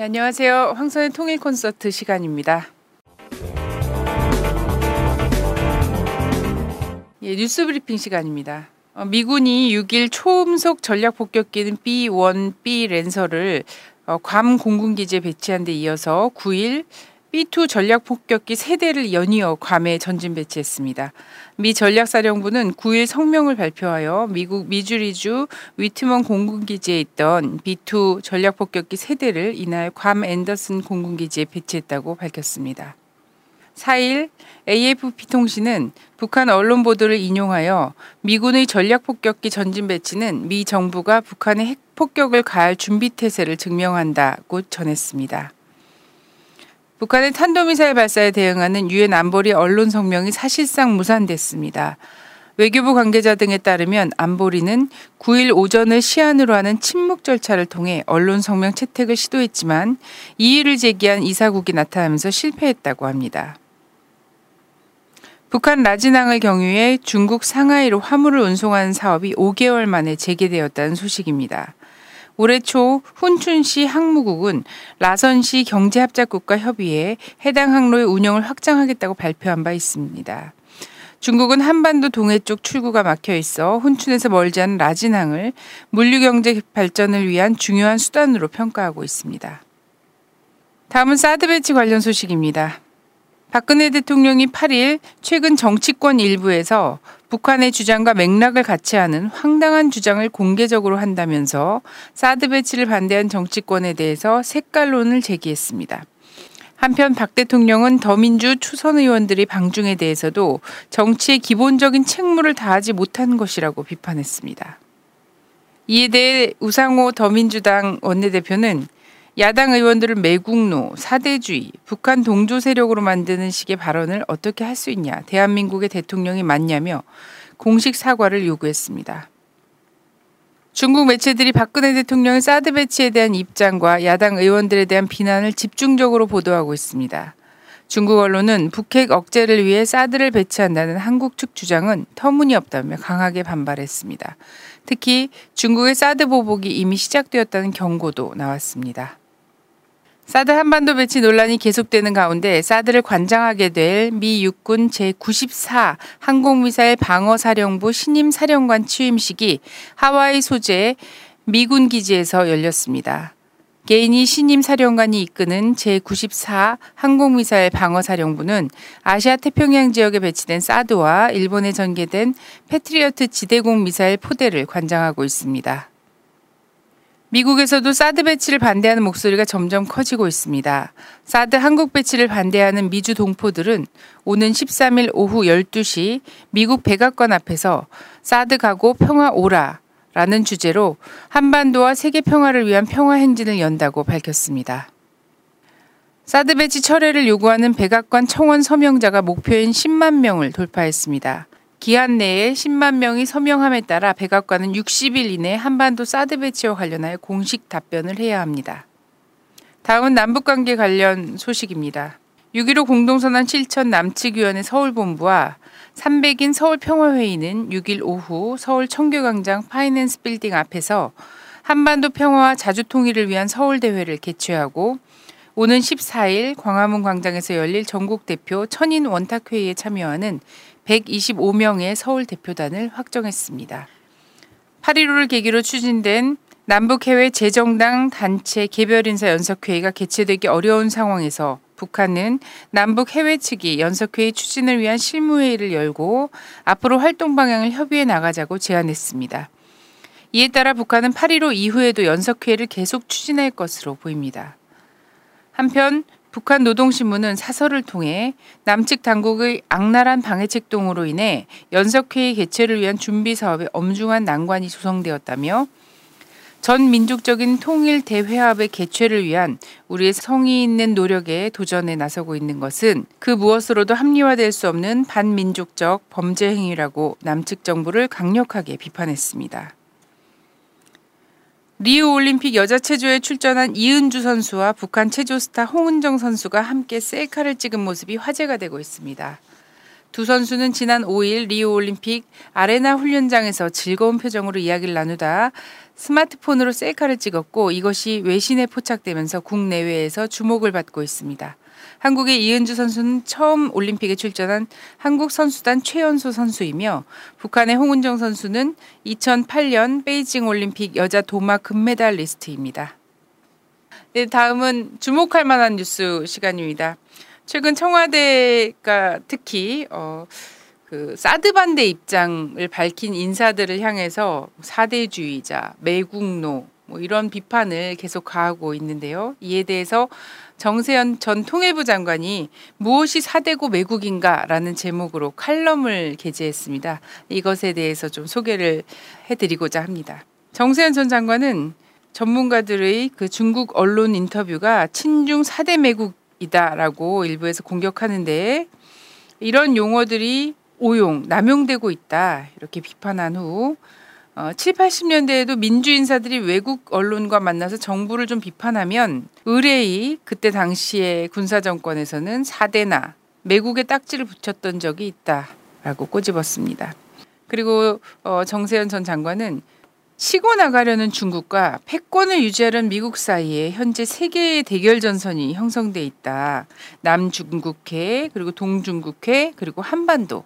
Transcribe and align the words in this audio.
네, 0.00 0.04
안녕하세요. 0.04 0.72
황선의 0.78 1.10
통일 1.10 1.38
콘서트 1.38 1.90
시간입니다. 1.90 2.68
예, 7.20 7.36
뉴스 7.36 7.66
브리핑 7.66 7.98
시간입니다. 7.98 8.70
어, 8.94 9.04
미군이 9.04 9.70
6일 9.76 10.08
초음속 10.10 10.82
전략 10.82 11.18
폭격기는 11.18 11.76
B-1B 11.84 12.88
랜서를 12.88 13.64
어, 14.06 14.16
괌 14.16 14.56
공군기지에 14.56 15.20
배치한 15.20 15.64
데 15.64 15.72
이어서 15.72 16.30
9일 16.34 16.86
B2 17.32 17.68
전략 17.68 18.04
폭격기 18.04 18.54
3대를 18.54 19.12
연이어 19.12 19.56
괌에 19.60 19.98
전진 19.98 20.34
배치했습니다. 20.34 21.12
미 21.56 21.74
전략사령부는 21.74 22.72
9일 22.72 23.06
성명을 23.06 23.54
발표하여 23.54 24.26
미국 24.30 24.66
미주리주 24.66 25.46
위트먼 25.76 26.24
공군기지에 26.24 26.98
있던 27.00 27.60
B2 27.60 28.24
전략 28.24 28.56
폭격기 28.56 28.96
3대를 28.96 29.52
이날 29.54 29.90
괌 29.90 30.24
앤더슨 30.24 30.82
공군기지에 30.82 31.44
배치했다고 31.44 32.16
밝혔습니다. 32.16 32.96
4일 33.76 34.28
AFP 34.68 35.26
통신은 35.28 35.92
북한 36.16 36.50
언론 36.50 36.82
보도를 36.82 37.16
인용하여 37.16 37.94
미군의 38.22 38.66
전략 38.66 39.04
폭격기 39.04 39.50
전진 39.50 39.86
배치는 39.86 40.48
미 40.48 40.64
정부가 40.64 41.20
북한의 41.20 41.66
핵 41.66 41.78
폭격을 41.94 42.42
가할 42.42 42.74
준비 42.74 43.08
태세를 43.08 43.56
증명한다고 43.56 44.62
전했습니다. 44.62 45.52
북한의 47.00 47.32
탄도미사일 47.32 47.94
발사에 47.94 48.30
대응하는 48.30 48.90
유엔 48.90 49.14
안보리 49.14 49.52
언론 49.52 49.88
성명이 49.88 50.32
사실상 50.32 50.96
무산됐습니다. 50.98 51.96
외교부 52.58 52.92
관계자 52.92 53.34
등에 53.36 53.56
따르면 53.56 54.10
안보리는 54.18 54.90
9일 55.18 55.56
오전을 55.56 56.02
시한으로 56.02 56.54
하는 56.54 56.78
침묵 56.78 57.24
절차를 57.24 57.64
통해 57.64 58.04
언론 58.04 58.42
성명 58.42 58.74
채택을 58.74 59.16
시도했지만 59.16 59.96
이의를 60.36 60.76
제기한 60.76 61.22
이사국이 61.22 61.72
나타나면서 61.72 62.30
실패했다고 62.30 63.06
합니다. 63.06 63.56
북한 65.48 65.82
라진항을 65.82 66.38
경유해 66.38 66.98
중국 67.02 67.44
상하이로 67.44 67.98
화물을 67.98 68.38
운송하는 68.40 68.92
사업이 68.92 69.36
5개월 69.36 69.86
만에 69.86 70.16
재개되었다는 70.16 70.96
소식입니다. 70.96 71.74
올해 72.40 72.58
초 72.58 73.02
훈춘시 73.16 73.84
항무국은 73.84 74.64
라선시 74.98 75.64
경제합작국과 75.64 76.56
협의해 76.56 77.18
해당 77.44 77.74
항로의 77.74 78.06
운영을 78.06 78.40
확장하겠다고 78.40 79.12
발표한 79.12 79.62
바 79.62 79.72
있습니다. 79.72 80.54
중국은 81.20 81.60
한반도 81.60 82.08
동해 82.08 82.38
쪽 82.38 82.62
출구가 82.62 83.02
막혀 83.02 83.34
있어 83.34 83.76
훈춘에서 83.76 84.30
멀지 84.30 84.62
않은 84.62 84.78
라진항을 84.78 85.52
물류경제 85.90 86.62
발전을 86.72 87.28
위한 87.28 87.56
중요한 87.56 87.98
수단으로 87.98 88.48
평가하고 88.48 89.04
있습니다. 89.04 89.60
다음은 90.88 91.16
사드 91.16 91.46
배치 91.46 91.74
관련 91.74 92.00
소식입니다. 92.00 92.80
박근혜 93.50 93.90
대통령이 93.90 94.46
8일 94.46 94.98
최근 95.20 95.56
정치권 95.56 96.20
일부에서 96.20 97.00
북한의 97.30 97.70
주장과 97.70 98.14
맥락을 98.14 98.64
같이 98.64 98.96
하는 98.96 99.26
황당한 99.26 99.90
주장을 99.90 100.28
공개적으로 100.28 100.98
한다면서 100.98 101.80
사드 102.12 102.48
배치를 102.48 102.86
반대한 102.86 103.28
정치권에 103.28 103.94
대해서 103.94 104.42
색깔론을 104.42 105.22
제기했습니다. 105.22 106.04
한편 106.74 107.14
박 107.14 107.34
대통령은 107.34 108.00
더민주 108.00 108.56
초선 108.56 108.98
의원들이 108.98 109.46
방중에 109.46 109.94
대해서도 109.94 110.60
정치의 110.88 111.38
기본적인 111.38 112.04
책무를 112.04 112.54
다하지 112.54 112.94
못한 112.94 113.36
것이라고 113.36 113.84
비판했습니다. 113.84 114.78
이에 115.86 116.08
대해 116.08 116.52
우상호 116.58 117.12
더민주당 117.12 117.98
원내대표는 118.02 118.86
야당 119.38 119.72
의원들을 119.72 120.16
매국노, 120.16 120.94
사대주의, 120.96 121.70
북한 121.84 122.24
동조 122.24 122.58
세력으로 122.60 123.00
만드는 123.00 123.50
식의 123.50 123.76
발언을 123.76 124.24
어떻게 124.26 124.64
할 124.64 124.74
수 124.74 124.90
있냐, 124.90 125.22
대한민국의 125.26 125.88
대통령이 125.88 126.42
맞냐며 126.42 127.02
공식 127.56 127.94
사과를 127.94 128.46
요구했습니다. 128.46 129.28
중국 130.72 131.06
매체들이 131.06 131.52
박근혜 131.52 131.92
대통령의 131.92 132.40
사드 132.40 132.72
배치에 132.72 133.10
대한 133.10 133.34
입장과 133.34 134.04
야당 134.04 134.38
의원들에 134.38 134.86
대한 134.86 135.06
비난을 135.06 135.52
집중적으로 135.52 136.26
보도하고 136.26 136.74
있습니다. 136.74 137.34
중국 137.88 138.18
언론은 138.18 138.70
북핵 138.70 139.10
억제를 139.10 139.64
위해 139.64 139.84
사드를 139.84 140.30
배치한다는 140.30 140.96
한국 140.96 141.36
측 141.36 141.54
주장은 141.54 142.06
터무니없다며 142.14 142.96
강하게 142.96 143.42
반발했습니다. 143.42 144.36
특히 144.86 145.28
중국의 145.54 145.94
사드 145.94 146.26
보복이 146.26 146.70
이미 146.70 146.96
시작되었다는 146.96 147.72
경고도 147.72 148.34
나왔습니다. 148.36 149.19
사드 150.30 150.52
한반도 150.52 150.94
배치 150.94 151.20
논란이 151.20 151.58
계속되는 151.58 152.12
가운데 152.12 152.62
사드를 152.62 153.02
관장하게 153.02 153.70
될 153.70 154.12
미 154.12 154.44
육군 154.44 154.88
제94 154.88 155.96
항공미사일 156.20 156.94
방어사령부 156.94 157.90
신임 157.90 158.30
사령관 158.30 158.86
취임식이 158.86 159.58
하와이 159.96 160.40
소재 160.40 160.94
미군 161.46 161.88
기지에서 161.88 162.48
열렸습니다. 162.48 163.34
게이니 163.86 164.24
신임 164.24 164.62
사령관이 164.62 165.20
이끄는 165.20 165.74
제94 165.74 166.78
항공미사일 166.94 167.70
방어사령부는 167.70 168.70
아시아 169.02 169.34
태평양 169.34 169.90
지역에 169.90 170.20
배치된 170.20 170.60
사드와 170.60 171.30
일본에 171.30 171.72
전개된 171.72 172.34
패트리어트 172.68 173.26
지대공 173.26 173.82
미사일 173.82 174.16
포대를 174.16 174.66
관장하고 174.66 175.24
있습니다. 175.24 175.89
미국에서도 177.30 177.92
사드 177.92 178.24
배치를 178.24 178.58
반대하는 178.58 179.04
목소리가 179.04 179.44
점점 179.44 179.84
커지고 179.84 180.26
있습니다. 180.26 180.92
사드 181.24 181.56
한국 181.56 181.92
배치를 181.92 182.26
반대하는 182.26 182.90
미주 182.90 183.14
동포들은 183.14 183.86
오는 184.24 184.50
13일 184.50 185.10
오후 185.12 185.42
12시 185.42 186.22
미국 186.50 186.82
백악관 186.82 187.32
앞에서 187.32 187.86
사드 188.22 188.58
가고 188.58 188.94
평화 188.94 189.30
오라 189.30 189.78
라는 190.12 190.44
주제로 190.44 190.96
한반도와 191.28 191.94
세계 191.94 192.20
평화를 192.20 192.66
위한 192.66 192.84
평화 192.84 193.14
행진을 193.14 193.60
연다고 193.60 194.02
밝혔습니다. 194.02 194.88
사드 196.24 196.56
배치 196.56 196.82
철회를 196.82 197.28
요구하는 197.28 197.74
백악관 197.74 198.26
청원 198.26 198.62
서명자가 198.62 199.22
목표인 199.22 199.70
10만 199.70 200.14
명을 200.14 200.50
돌파했습니다. 200.50 201.46
기한 201.80 202.18
내에 202.18 202.52
10만 202.52 202.96
명이 202.96 203.24
서명함에 203.24 203.80
따라 203.80 204.12
백악관은 204.12 204.72
60일 204.72 205.30
이내 205.30 205.54
한반도 205.54 206.04
사드 206.04 206.36
배치와 206.36 206.74
관련하여 206.74 207.16
공식 207.16 207.70
답변을 207.70 208.18
해야 208.18 208.42
합니다. 208.42 208.86
다음은 209.82 210.12
남북관계 210.12 210.76
관련 210.76 211.38
소식입니다. 211.38 212.18
6.15 212.54 212.86
공동선언 212.86 213.46
실천 213.46 213.88
남측위원회 213.88 214.62
서울본부와 214.62 215.56
300인 215.94 216.52
서울평화회의는 216.52 217.70
6일 217.70 218.02
오후 218.02 218.56
서울 218.58 218.86
청교광장 218.86 219.68
파이낸스 219.68 220.20
빌딩 220.20 220.54
앞에서 220.54 221.12
한반도 221.62 222.10
평화와 222.10 222.56
자주통일을 222.56 223.30
위한 223.30 223.48
서울대회를 223.48 224.18
개최하고 224.18 224.98
오는 225.54 225.78
14일 225.78 226.56
광화문 226.56 227.02
광장에서 227.02 227.56
열릴 227.56 227.84
전국대표 227.84 228.66
천인 228.66 229.06
원탁회의에 229.06 229.74
참여하는 229.74 230.40
125명의 230.90 231.94
서울 231.94 232.26
대표단을 232.26 232.90
확정했습니다. 232.92 233.86
8.15를 234.82 235.28
계기로 235.28 235.62
추진된 235.62 236.36
남북해외 236.64 237.30
재정당 237.30 238.10
단체 238.10 238.66
개별 238.66 239.06
인사 239.06 239.28
연석회의가 239.28 239.92
개최되기 239.92 240.48
어려운 240.48 240.88
상황에서 240.88 241.60
북한은 241.76 242.40
남북 242.70 243.14
해외 243.14 243.36
측이 243.36 243.80
연석회의 243.80 244.32
추진을 244.32 244.80
위한 244.80 244.98
실무회의를 244.98 245.72
열고 245.72 246.30
앞으로 246.64 246.98
활동 246.98 247.36
방향을 247.36 247.70
협의해 247.70 248.04
나가자고 248.04 248.58
제안했습니다. 248.58 249.48
이에 250.32 250.48
따라 250.48 250.74
북한은 250.74 251.12
8.15 251.12 251.54
이후에도 251.54 252.04
연석회의를 252.04 252.66
계속 252.66 253.08
추진할 253.08 253.50
것으로 253.50 253.94
보입니다. 253.94 254.56
한편 255.52 256.04
북한 256.32 256.62
노동신문은 256.62 257.36
사설을 257.36 257.82
통해 257.82 258.34
남측 258.64 259.02
당국의 259.02 259.62
악랄한 259.68 260.22
방해책 260.22 260.68
동으로 260.68 261.06
인해 261.06 261.46
연석회의 261.72 262.34
개최를 262.34 262.80
위한 262.80 262.96
준비 262.96 263.34
사업에 263.34 263.66
엄중한 263.72 264.24
난관이 264.24 264.68
조성되었다며 264.68 265.66
전 266.60 266.90
민족적인 266.90 267.58
통일 267.58 268.02
대회합의 268.02 268.68
개최를 268.68 269.24
위한 269.24 269.58
우리의 269.88 270.12
성의 270.12 270.62
있는 270.62 270.94
노력에 270.94 271.50
도전에 271.50 271.96
나서고 271.96 272.36
있는 272.36 272.60
것은 272.60 273.06
그 273.18 273.30
무엇으로도 273.30 273.94
합리화될 273.94 274.52
수 274.52 274.68
없는 274.68 275.06
반민족적 275.06 276.10
범죄 276.10 276.54
행위라고 276.54 277.16
남측 277.22 277.64
정부를 277.64 278.08
강력하게 278.08 278.76
비판했습니다. 278.76 279.79
리우 281.82 282.12
올림픽 282.12 282.54
여자 282.56 282.78
체조에 282.78 283.20
출전한 283.20 283.74
이은주 283.74 284.20
선수와 284.20 284.74
북한 284.74 285.10
체조 285.10 285.38
스타 285.38 285.64
홍은정 285.64 286.18
선수가 286.18 286.60
함께 286.60 287.00
셀카를 287.00 287.54
찍은 287.54 287.80
모습이 287.80 288.16
화제가 288.16 288.58
되고 288.58 288.78
있습니다. 288.78 289.40
두 290.12 290.26
선수는 290.26 290.74
지난 290.74 291.00
5일 291.04 291.48
리우 291.48 291.72
올림픽 291.72 292.24
아레나 292.52 292.96
훈련장에서 292.96 293.70
즐거운 293.70 294.18
표정으로 294.18 294.60
이야기를 294.60 294.92
나누다 294.92 295.52
스마트폰으로 295.94 296.72
셀카를 296.72 297.16
찍었고 297.16 297.70
이것이 297.70 298.20
외신에 298.26 298.66
포착되면서 298.66 299.40
국내외에서 299.40 300.26
주목을 300.26 300.72
받고 300.72 301.02
있습니다. 301.02 301.56
한국의 302.00 302.42
이은주 302.42 302.74
선수는 302.74 303.24
처음 303.26 303.70
올림픽에 303.74 304.14
출전한 304.14 304.66
한국 304.96 305.30
선수단 305.30 305.82
최연소 305.82 306.32
선수이며 306.32 307.04
북한의 307.36 307.76
홍은정 307.76 308.16
선수는 308.16 308.74
2008년 309.04 310.04
베이징 310.04 310.48
올림픽 310.48 310.96
여자 310.96 311.20
도마 311.20 311.58
금메달리스트입니다. 311.58 312.96
네, 314.14 314.26
다음은 314.26 314.96
주목할 314.98 315.44
만한 315.44 315.76
뉴스 315.76 316.24
시간입니다. 316.26 316.96
최근 317.44 317.74
청와대가 317.74 319.20
특히 319.28 319.86
어, 319.90 320.24
그 320.86 321.14
사드 321.18 321.52
반대 321.52 321.84
입장을 321.84 322.66
밝힌 322.68 323.12
인사들을 323.12 323.78
향해서 323.80 324.48
사대주의자, 324.62 325.74
매국노 325.80 326.66
뭐 326.90 326.98
이런 326.98 327.30
비판을 327.30 327.94
계속 327.94 328.24
가하고 328.24 328.74
있는데요. 328.74 329.36
이에 329.40 329.62
대해서 329.62 330.08
정세현 330.60 331.20
전 331.20 331.42
통일부 331.44 331.84
장관이 331.84 332.50
무엇이 332.76 333.22
사대고 333.22 333.70
매국인가라는 333.70 334.74
제목으로 334.74 335.30
칼럼을 335.30 336.16
게재했습니다. 336.18 337.00
이것에 337.30 337.72
대해서 337.72 338.10
좀 338.10 338.26
소개를 338.26 338.82
해드리고자 339.30 339.80
합니다. 339.80 340.22
정세현 340.52 340.92
전 340.92 341.08
장관은 341.08 341.72
전문가들의 342.12 343.08
그 343.16 343.30
중국 343.30 343.74
언론 343.74 344.14
인터뷰가 344.14 344.86
친중 344.88 345.44
사대 345.44 345.78
매국이다라고 345.78 347.24
일부에서 347.24 347.62
공격하는데 347.62 348.68
이런 349.40 349.78
용어들이 349.78 350.54
오용, 350.78 351.22
남용되고 351.26 351.90
있다. 351.90 352.48
이렇게 352.58 352.82
비판한 352.82 353.36
후 353.36 353.76
어, 354.36 354.52
7, 354.56 354.74
80년대에도 354.74 355.58
민주 355.58 355.90
인사들이 355.90 356.38
외국 356.38 356.94
언론과 356.94 357.40
만나서 357.40 357.76
정부를 357.76 358.26
좀 358.26 358.40
비판하면 358.40 359.28
의뢰이 359.44 360.18
그때 360.24 360.50
당시에 360.50 361.28
군사 361.32 361.60
정권에서는 361.60 362.44
사대나 362.44 363.14
매국의 363.42 363.84
딱지를 363.84 364.26
붙였던 364.26 364.78
적이 364.78 365.08
있다라고 365.08 366.06
꼬집었습니다. 366.06 366.94
그리고 367.48 368.00
어, 368.22 368.44
정세현 368.44 368.88
전 368.88 369.02
장관은 369.02 369.62
치고 370.16 370.54
나가려는 370.54 371.10
중국과 371.10 371.80
패권을 371.86 372.44
유지하려는 372.44 372.90
미국 372.90 373.16
사이에 373.16 373.70
현재 373.70 374.04
세 374.04 374.28
개의 374.28 374.62
대결 374.62 375.00
전선이 375.00 375.54
형성돼 375.54 376.04
있다. 376.04 376.66
남중국해, 377.00 378.28
그리고 378.32 378.50
동중국해, 378.52 379.54
그리고 379.56 379.80
한반도. 379.80 380.44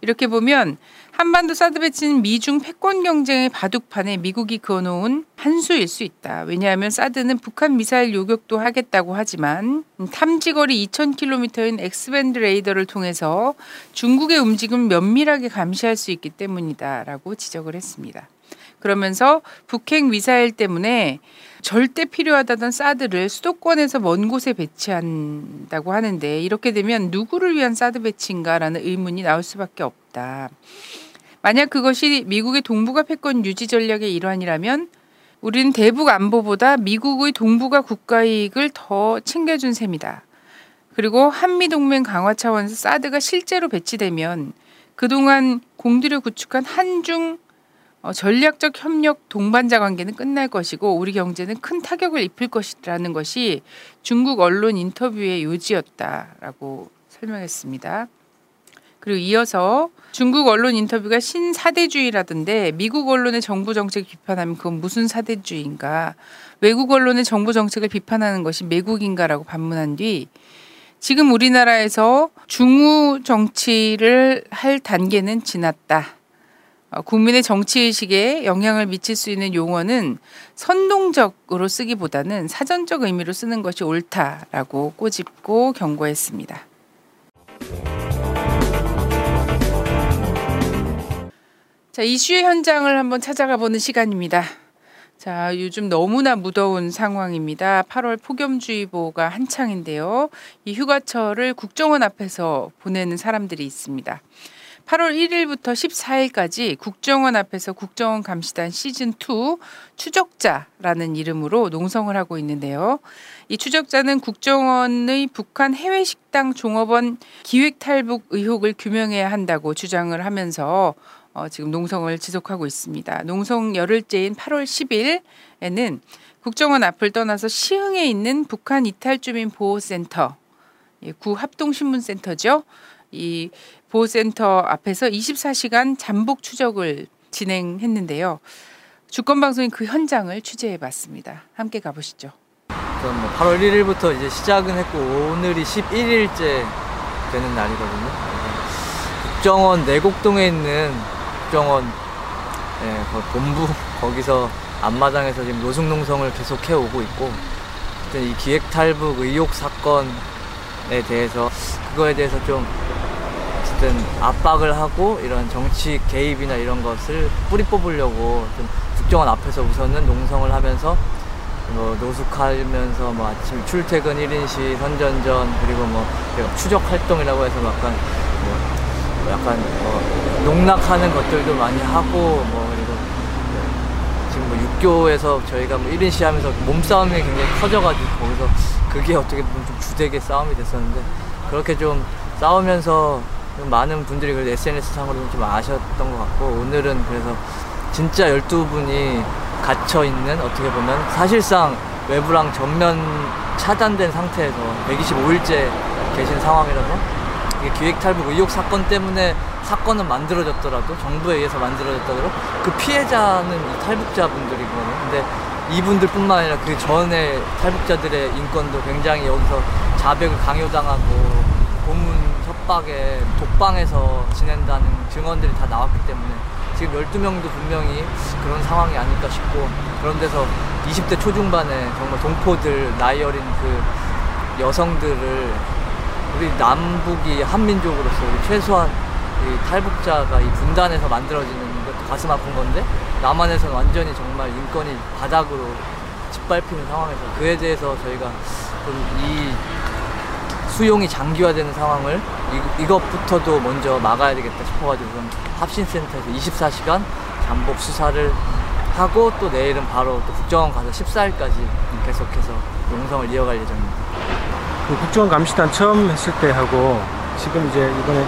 이렇게 0.00 0.26
보면 0.26 0.78
한반도 1.16 1.54
사드 1.54 1.80
배치는 1.80 2.20
미중 2.20 2.60
패권 2.60 3.02
경쟁의 3.02 3.48
바둑판에 3.48 4.18
미국이 4.18 4.58
그어놓은 4.58 5.24
한 5.36 5.60
수일 5.62 5.88
수 5.88 6.04
있다. 6.04 6.42
왜냐하면 6.42 6.90
사드는 6.90 7.38
북한 7.38 7.78
미사일 7.78 8.12
요격도 8.12 8.58
하겠다고 8.58 9.14
하지만 9.14 9.84
탐지거리 10.12 10.86
2,000km인 10.88 11.80
엑스밴드 11.80 12.38
레이더를 12.38 12.84
통해서 12.84 13.54
중국의 13.92 14.36
움직임을 14.36 14.88
면밀하게 14.88 15.48
감시할 15.48 15.96
수 15.96 16.10
있기 16.10 16.28
때문이다라고 16.28 17.34
지적을 17.34 17.74
했습니다. 17.74 18.28
그러면서 18.78 19.40
북핵 19.66 20.04
미사일 20.04 20.52
때문에 20.52 21.20
절대 21.62 22.04
필요하다던 22.04 22.70
사드를 22.70 23.30
수도권에서 23.30 24.00
먼 24.00 24.28
곳에 24.28 24.52
배치한다고 24.52 25.94
하는데 25.94 26.40
이렇게 26.42 26.72
되면 26.72 27.10
누구를 27.10 27.56
위한 27.56 27.74
사드 27.74 28.02
배치인가라는 28.02 28.82
의문이 28.84 29.22
나올 29.22 29.42
수밖에 29.42 29.82
없다. 29.82 30.50
만약 31.46 31.70
그것이 31.70 32.24
미국의 32.26 32.62
동북아 32.62 33.04
패권 33.04 33.44
유지 33.44 33.68
전략의 33.68 34.12
일환이라면 34.16 34.88
우리는 35.40 35.72
대북 35.72 36.08
안보보다 36.08 36.76
미국의 36.76 37.30
동북아 37.30 37.82
국가 37.82 38.24
이익을 38.24 38.72
더 38.74 39.20
챙겨준 39.20 39.72
셈이다. 39.72 40.24
그리고 40.96 41.30
한미 41.30 41.68
동맹 41.68 42.02
강화 42.02 42.34
차원에서 42.34 42.74
사드가 42.74 43.20
실제로 43.20 43.68
배치되면 43.68 44.54
그동안 44.96 45.60
공들여 45.76 46.18
구축한 46.18 46.64
한중 46.64 47.38
어, 48.02 48.12
전략적 48.12 48.72
협력 48.82 49.28
동반자 49.28 49.78
관계는 49.78 50.14
끝날 50.14 50.48
것이고 50.48 50.96
우리 50.96 51.12
경제는 51.12 51.60
큰 51.60 51.80
타격을 51.80 52.22
입힐 52.22 52.48
것이라는 52.48 53.12
것이 53.12 53.62
중국 54.02 54.40
언론 54.40 54.76
인터뷰의 54.76 55.44
요지였다라고 55.44 56.90
설명했습니다. 57.08 58.08
그리고 59.06 59.20
이어서 59.20 59.88
중국 60.10 60.48
언론 60.48 60.74
인터뷰가 60.74 61.20
신사대주의라던데 61.20 62.72
미국 62.72 63.08
언론의 63.08 63.40
정부 63.40 63.72
정책 63.72 64.08
비판하면 64.08 64.56
그건 64.56 64.80
무슨 64.80 65.06
사대주의인가? 65.06 66.16
외국 66.60 66.90
언론의 66.90 67.22
정부 67.22 67.52
정책을 67.52 67.88
비판하는 67.88 68.42
것이 68.42 68.64
매국인가라고 68.64 69.44
반문한 69.44 69.94
뒤 69.94 70.26
지금 70.98 71.30
우리나라에서 71.30 72.30
중우 72.48 73.22
정치를 73.22 74.42
할 74.50 74.80
단계는 74.80 75.44
지났다. 75.44 76.08
어, 76.90 77.02
국민의 77.02 77.44
정치의식에 77.44 78.44
영향을 78.44 78.86
미칠 78.86 79.14
수 79.14 79.30
있는 79.30 79.54
용어는 79.54 80.18
선동적으로 80.56 81.68
쓰기보다는 81.68 82.48
사전적 82.48 83.02
의미로 83.02 83.32
쓰는 83.32 83.62
것이 83.62 83.84
옳다라고 83.84 84.94
꼬집고 84.96 85.74
경고했습니다. 85.74 86.66
자, 91.96 92.02
이슈의 92.02 92.42
현장을 92.42 92.94
한번 92.98 93.22
찾아가 93.22 93.56
보는 93.56 93.78
시간입니다. 93.78 94.44
자, 95.16 95.58
요즘 95.58 95.88
너무나 95.88 96.36
무더운 96.36 96.90
상황입니다. 96.90 97.84
8월 97.88 98.22
폭염주의보가 98.22 99.30
한창인데요. 99.30 100.28
이 100.66 100.74
휴가철을 100.74 101.54
국정원 101.54 102.02
앞에서 102.02 102.70
보내는 102.80 103.16
사람들이 103.16 103.64
있습니다. 103.64 104.20
8월 104.84 105.14
1일부터 105.14 105.72
14일까지 105.72 106.78
국정원 106.78 107.34
앞에서 107.34 107.72
국정원 107.72 108.22
감시단 108.22 108.68
시즌2 108.68 109.58
추적자라는 109.96 111.16
이름으로 111.16 111.70
농성을 111.70 112.14
하고 112.14 112.36
있는데요. 112.36 112.98
이 113.48 113.56
추적자는 113.56 114.20
국정원의 114.20 115.28
북한 115.32 115.74
해외 115.74 116.04
식당 116.04 116.52
종업원 116.52 117.16
기획 117.42 117.78
탈북 117.78 118.26
의혹을 118.28 118.74
규명해야 118.78 119.30
한다고 119.32 119.72
주장을 119.72 120.22
하면서 120.22 120.94
어, 121.36 121.50
지금 121.50 121.70
농성을 121.70 122.18
지속하고 122.18 122.64
있습니다. 122.64 123.24
농성 123.24 123.76
열흘째인 123.76 124.34
8월 124.34 124.64
10일에는 125.60 126.00
국정원 126.42 126.82
앞을 126.82 127.10
떠나서 127.10 127.46
시흥에 127.46 128.06
있는 128.06 128.46
북한 128.46 128.86
이탈 128.86 129.18
주민 129.18 129.50
보호센터 129.50 130.34
예, 131.02 131.12
구 131.12 131.34
합동신문센터죠. 131.34 132.62
이 133.12 133.50
보호센터 133.90 134.60
앞에서 134.60 135.10
24시간 135.10 135.96
잠복 135.98 136.42
추적을 136.42 137.06
진행했는데요. 137.30 138.40
주권 139.10 139.38
방송인 139.38 139.68
그 139.70 139.84
현장을 139.84 140.40
취재해 140.40 140.78
봤습니다. 140.78 141.42
함께 141.52 141.80
가보시죠. 141.80 142.32
우선 142.70 143.20
뭐 143.20 143.30
8월 143.32 143.60
1일부터 143.60 144.16
이제 144.16 144.30
시작은 144.30 144.74
했고 144.74 144.98
오늘이 144.98 145.62
11일째 145.62 146.64
되는 147.30 147.54
날이거든요. 147.54 148.36
국정원 149.34 149.84
내곡동에 149.84 150.46
있는 150.46 151.15
국정원 151.56 151.90
예, 152.84 153.02
본부 153.32 153.66
거기서 153.98 154.50
앞마당에서 154.82 155.42
지금 155.42 155.62
노숙농성을 155.62 156.30
계속 156.34 156.68
해 156.68 156.74
오고 156.74 157.00
있고 157.00 157.32
이 158.14 158.34
기획 158.36 158.70
탈북 158.70 159.18
의혹 159.18 159.54
사건에 159.54 160.06
대해서 161.08 161.48
그거에 161.90 162.14
대해서 162.14 162.36
좀 162.44 162.66
어쨌든 163.62 163.96
압박을 164.20 164.76
하고 164.76 165.18
이런 165.22 165.48
정치 165.48 165.98
개입이나 166.08 166.56
이런 166.56 166.82
것을 166.82 167.30
뿌리 167.48 167.64
뽑으려고 167.64 168.46
좀 168.58 168.68
국정원 168.98 169.26
앞에서 169.26 169.62
우선은 169.62 170.06
농성을 170.06 170.52
하면서 170.52 170.94
뭐 171.70 171.96
노숙하면서 171.98 173.12
뭐 173.12 173.28
아침 173.28 173.64
출퇴근 173.64 174.14
1인시 174.14 174.78
선전전 174.78 175.60
그리고 175.64 175.86
뭐 175.86 176.06
추적 176.58 176.82
활동이라고 176.90 177.46
해서 177.46 177.56
약간 177.64 177.94
뭐, 178.44 179.24
뭐 179.24 179.32
약간 179.32 179.58
뭐 179.82 180.25
농락하는 180.46 181.12
것들도 181.12 181.54
많이 181.54 181.82
하고 181.82 182.12
뭐 182.12 182.70
그리고 182.70 182.92
지금 184.30 184.48
뭐 184.48 184.56
육교에서 184.56 185.44
저희가 185.44 185.76
뭐 185.76 185.90
1인시 185.90 186.24
하면서 186.24 186.50
몸싸움이 186.64 187.10
굉장히 187.10 187.60
커져가지고 187.60 188.06
거기서 188.20 188.48
그게 188.88 189.16
어떻게 189.16 189.42
보면 189.42 189.66
좀 189.66 189.80
주되게 189.80 190.20
싸움이 190.20 190.54
됐었는데 190.54 191.02
그렇게 191.50 191.76
좀 191.76 192.04
싸우면서 192.38 193.20
많은 193.68 194.04
분들이 194.06 194.32
그래도 194.34 194.50
SNS 194.50 194.94
상으로 194.94 195.18
좀 195.32 195.42
아셨던 195.42 196.12
것 196.12 196.18
같고 196.18 196.44
오늘은 196.46 197.04
그래서 197.08 197.34
진짜 197.90 198.28
12분이 198.28 199.24
갇혀 199.64 200.04
있는 200.04 200.40
어떻게 200.40 200.70
보면 200.70 201.10
사실상 201.10 201.76
외부랑 202.08 202.52
전면 202.52 203.00
차단된 203.56 204.12
상태에서 204.12 204.56
125일째 204.88 205.68
계신 206.14 206.38
상황이라서 206.40 207.25
기획 207.74 207.98
탈북 208.00 208.28
의혹 208.28 208.50
사건 208.50 208.86
때문에 208.88 209.34
사건은 209.62 210.08
만들어졌더라도 210.08 210.96
정부에 210.98 211.36
의해서 211.36 211.58
만들어졌더라도 211.58 212.30
그 212.62 212.72
피해자는 212.76 213.56
이 213.56 213.84
탈북자분들이거든요. 213.84 215.10
근데 215.10 215.24
이분들뿐만 215.70 216.38
아니라 216.38 216.56
그 216.64 216.78
전에 216.78 217.40
탈북자들의 217.60 218.36
인권도 218.36 218.82
굉장히 218.82 219.26
여기서 219.26 219.60
자백을 219.96 220.36
강요당하고 220.38 221.44
고문 221.84 222.14
협박에 222.46 223.20
독방에서 223.38 224.26
지낸다는 224.32 224.86
증언들이 225.10 225.52
다 225.54 225.66
나왔기 225.66 225.98
때문에 226.06 226.34
지금 226.76 226.92
12명도 226.94 227.50
분명히 227.50 228.04
그런 228.44 228.62
상황이 228.62 228.96
아닐까 228.96 229.28
싶고 229.28 229.68
그런 230.00 230.20
데서 230.20 230.46
20대 230.86 231.18
초중반에 231.18 231.90
정말 231.96 232.20
동포들 232.20 232.96
나이 232.98 233.22
어린 233.22 233.42
그 233.60 234.62
여성들을 234.62 235.52
우리 236.36 236.54
남북이 236.58 237.40
한민족으로서 237.40 238.16
우리 238.30 238.46
최소한 238.46 238.90
이 238.90 239.68
탈북자가 239.68 240.38
이 240.38 240.44
분단에서 240.50 241.08
만들어지는 241.08 241.84
것도 241.86 242.08
가슴 242.10 242.30
아픈 242.30 242.54
건데 242.54 242.84
남한에서는 243.22 243.74
완전히 243.74 244.14
정말 244.14 244.50
인권이 244.50 244.94
바닥으로 245.18 245.66
짓밟히는 246.30 246.86
상황에서 246.88 247.20
그에 247.38 247.56
대해서 247.56 247.96
저희가 248.02 248.30
좀이 248.84 249.54
수용이 250.68 251.08
장기화되는 251.08 251.72
상황을 251.72 252.20
이, 252.52 252.82
이것부터도 252.82 253.58
먼저 253.60 253.98
막아야 253.98 254.34
되겠다 254.34 254.62
싶어가지고 254.62 255.10
좀 255.12 255.30
합신센터에서 255.58 256.28
24시간 256.32 257.02
잠복 257.46 257.78
수사를 257.80 258.30
하고 258.94 259.32
또 259.40 259.48
내일은 259.48 259.86
바로 259.88 260.20
또 260.26 260.32
국정원 260.34 260.70
가서 260.72 260.90
14일까지 260.90 261.52
계속해서 262.04 262.52
농성을 262.90 263.30
이어갈 263.30 263.56
예정입니다. 263.56 264.35
그 264.88 264.96
국정원 264.98 265.28
감시단 265.30 265.70
처음 265.72 266.08
했을 266.10 266.32
때 266.40 266.50
하고 266.50 267.00
지금 267.38 267.68
이제 267.68 267.90
이번에 268.00 268.24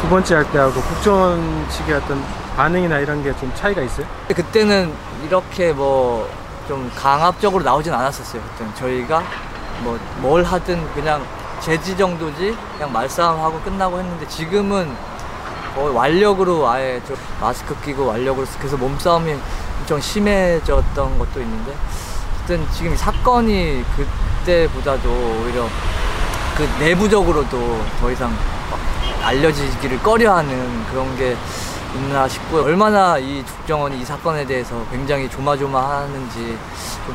두 0.00 0.08
번째 0.08 0.34
할 0.36 0.44
때 0.50 0.58
하고 0.58 0.80
국정원 0.80 1.66
측의 1.68 1.94
어떤 1.96 2.22
반응이나 2.56 2.98
이런 2.98 3.22
게 3.22 3.32
좀 3.34 3.52
차이가 3.54 3.82
있어요? 3.82 4.06
그때는 4.34 4.92
이렇게 5.26 5.72
뭐 5.72 6.28
좀 6.68 6.88
강압적으로 6.94 7.64
나오진 7.64 7.92
않았었어요. 7.92 8.40
그때는 8.40 8.72
저희가 8.76 9.22
뭐 9.82 9.98
뭘 10.20 10.44
하든 10.44 10.94
그냥 10.94 11.20
제지 11.58 11.96
정도지 11.96 12.56
그냥 12.74 12.92
말싸움하고 12.92 13.58
끝나고 13.62 13.98
했는데 13.98 14.28
지금은 14.28 14.94
거의 15.74 15.92
완력으로 15.92 16.68
아예 16.68 17.02
좀 17.08 17.16
마스크 17.40 17.74
끼고 17.82 18.06
완력으로 18.06 18.46
계속 18.62 18.78
몸싸움이 18.78 19.34
엄청 19.80 20.00
심해졌던 20.00 21.18
것도 21.18 21.40
있는데 21.40 21.74
어쨌든 22.44 22.64
지금 22.72 22.94
이 22.94 22.96
사건이 22.96 23.84
그 23.96 24.06
때보다도 24.44 25.08
오히려 25.10 25.66
그 26.56 26.68
내부적으로도 26.78 27.84
더 28.00 28.10
이상 28.10 28.30
막 28.70 28.78
알려지기를 29.24 30.02
꺼려하는 30.02 30.84
그런 30.90 31.16
게 31.16 31.36
있나 31.94 32.28
싶고요. 32.28 32.62
얼마나 32.64 33.18
이 33.18 33.42
국정원이 33.42 34.00
이 34.00 34.04
사건에 34.04 34.44
대해서 34.46 34.74
굉장히 34.90 35.28
조마조마하는지 35.28 36.58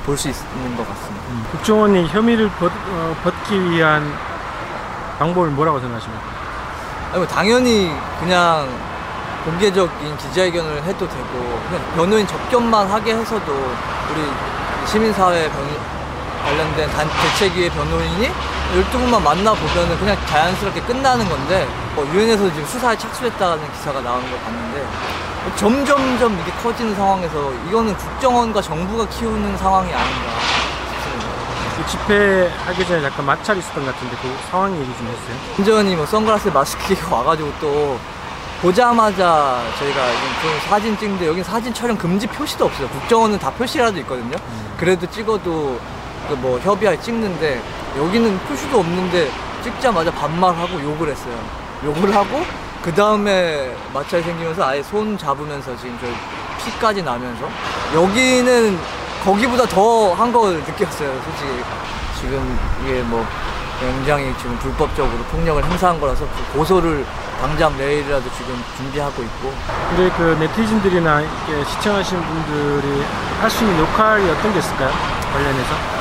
볼 0.06 0.18
수 0.18 0.28
있는 0.30 0.76
것 0.76 0.88
같습니다. 0.90 1.24
국정원이 1.52 2.08
혐의를 2.08 2.50
벗, 2.60 2.72
어, 2.90 3.16
벗기 3.24 3.58
위한 3.72 4.12
방법을 5.20 5.50
뭐라고 5.52 5.80
생각하십니까? 5.80 6.24
아니, 7.12 7.20
뭐 7.20 7.28
당연히 7.28 7.92
그냥 8.20 8.68
공개적인 9.46 10.18
기자회견을 10.18 10.84
해도 10.84 11.08
되고 11.08 11.60
그냥 11.70 11.82
변호인 11.96 12.28
접견만 12.28 12.88
하게 12.92 13.16
해서도 13.16 13.54
우리 13.54 14.88
시민사회 14.88 15.50
변- 15.50 15.95
관련된 16.46 16.90
단 16.92 17.10
대책위의 17.10 17.72
변호인이 17.72 18.30
12분만 18.76 19.22
만나보면은 19.22 19.98
그냥 19.98 20.18
자연스럽게 20.28 20.82
끝나는 20.82 21.28
건데 21.28 21.68
뭐 21.96 22.06
유엔에서 22.08 22.48
지금 22.50 22.66
수사에 22.66 22.98
착수했다는 22.98 23.72
기사가 23.74 24.02
나오는 24.02 24.30
걸 24.30 24.40
봤는데 24.40 24.86
점점점 25.56 26.40
이게 26.40 26.52
커지는 26.62 26.96
상황에서 26.96 27.52
이거는 27.68 27.96
국정원과 27.98 28.62
정부가 28.62 29.08
키우는 29.10 29.58
상황이 29.58 29.92
아닌가 29.94 30.30
싶습니다. 30.90 31.28
그 31.78 31.88
집회하기 31.88 32.88
전에 32.88 33.04
약간 33.04 33.26
마찰이 33.26 33.60
있었던 33.60 33.86
것 33.86 33.94
같은데 33.94 34.16
그 34.22 34.36
상황 34.50 34.74
얘기 34.74 34.86
좀 34.98 35.08
해주세요. 35.08 35.38
완전히 35.58 35.96
뭐 35.96 36.06
선글라스 36.06 36.50
마스크 36.50 36.88
끼고 36.88 37.16
와가지고 37.16 37.52
또 37.60 38.00
보자마자 38.62 39.62
저희가 39.78 40.08
지금 40.08 40.30
좀 40.42 40.70
사진 40.70 40.98
찍는데 40.98 41.28
여긴 41.28 41.44
사진 41.44 41.74
촬영 41.74 41.96
금지 41.98 42.26
표시도 42.26 42.66
없어요. 42.66 42.88
국정원은 42.88 43.38
다 43.38 43.52
표시라도 43.52 44.00
있거든요. 44.00 44.36
그래도 44.78 45.06
찍어도 45.10 45.80
그 46.28 46.34
뭐 46.36 46.60
협의하에 46.60 47.00
찍는데 47.00 47.62
여기는 47.98 48.40
표시도 48.48 48.80
없는데 48.80 49.30
찍자마자 49.64 50.12
반말하고 50.12 50.82
욕을 50.82 51.10
했어요. 51.10 51.34
욕을 51.84 52.14
하고 52.16 52.44
그 52.82 52.94
다음에 52.94 53.76
마찰이 53.94 54.22
생기면서 54.24 54.64
아예 54.66 54.82
손 54.84 55.18
잡으면서 55.18 55.76
지금 55.78 55.98
저희 56.00 56.14
피까지 56.66 57.02
나면서 57.04 57.48
여기는 57.94 58.78
거기보다 59.24 59.66
더 59.66 60.14
한 60.14 60.32
걸 60.32 60.56
느꼈어요. 60.64 61.10
솔직히 61.24 61.64
지금 62.20 62.60
이게 62.84 63.02
뭐 63.04 63.26
굉장히 63.80 64.34
지금 64.38 64.58
불법적으로 64.60 65.18
폭력을 65.32 65.64
행사한 65.64 66.00
거라서 66.00 66.26
그 66.26 66.58
고소를 66.58 67.06
당장 67.42 67.76
내일이라도 67.78 68.24
지금 68.38 68.56
준비하고 68.78 69.22
있고 69.22 69.54
근데 69.90 70.10
그 70.16 70.38
네티즌들이나 70.40 71.22
시청하시는 71.70 72.22
분들이 72.24 73.04
할 73.42 73.50
수 73.50 73.64
있는 73.64 73.80
역할이 73.82 74.30
어떤 74.30 74.54
게 74.54 74.60
있을까요? 74.60 74.90
관련해서? 75.34 75.95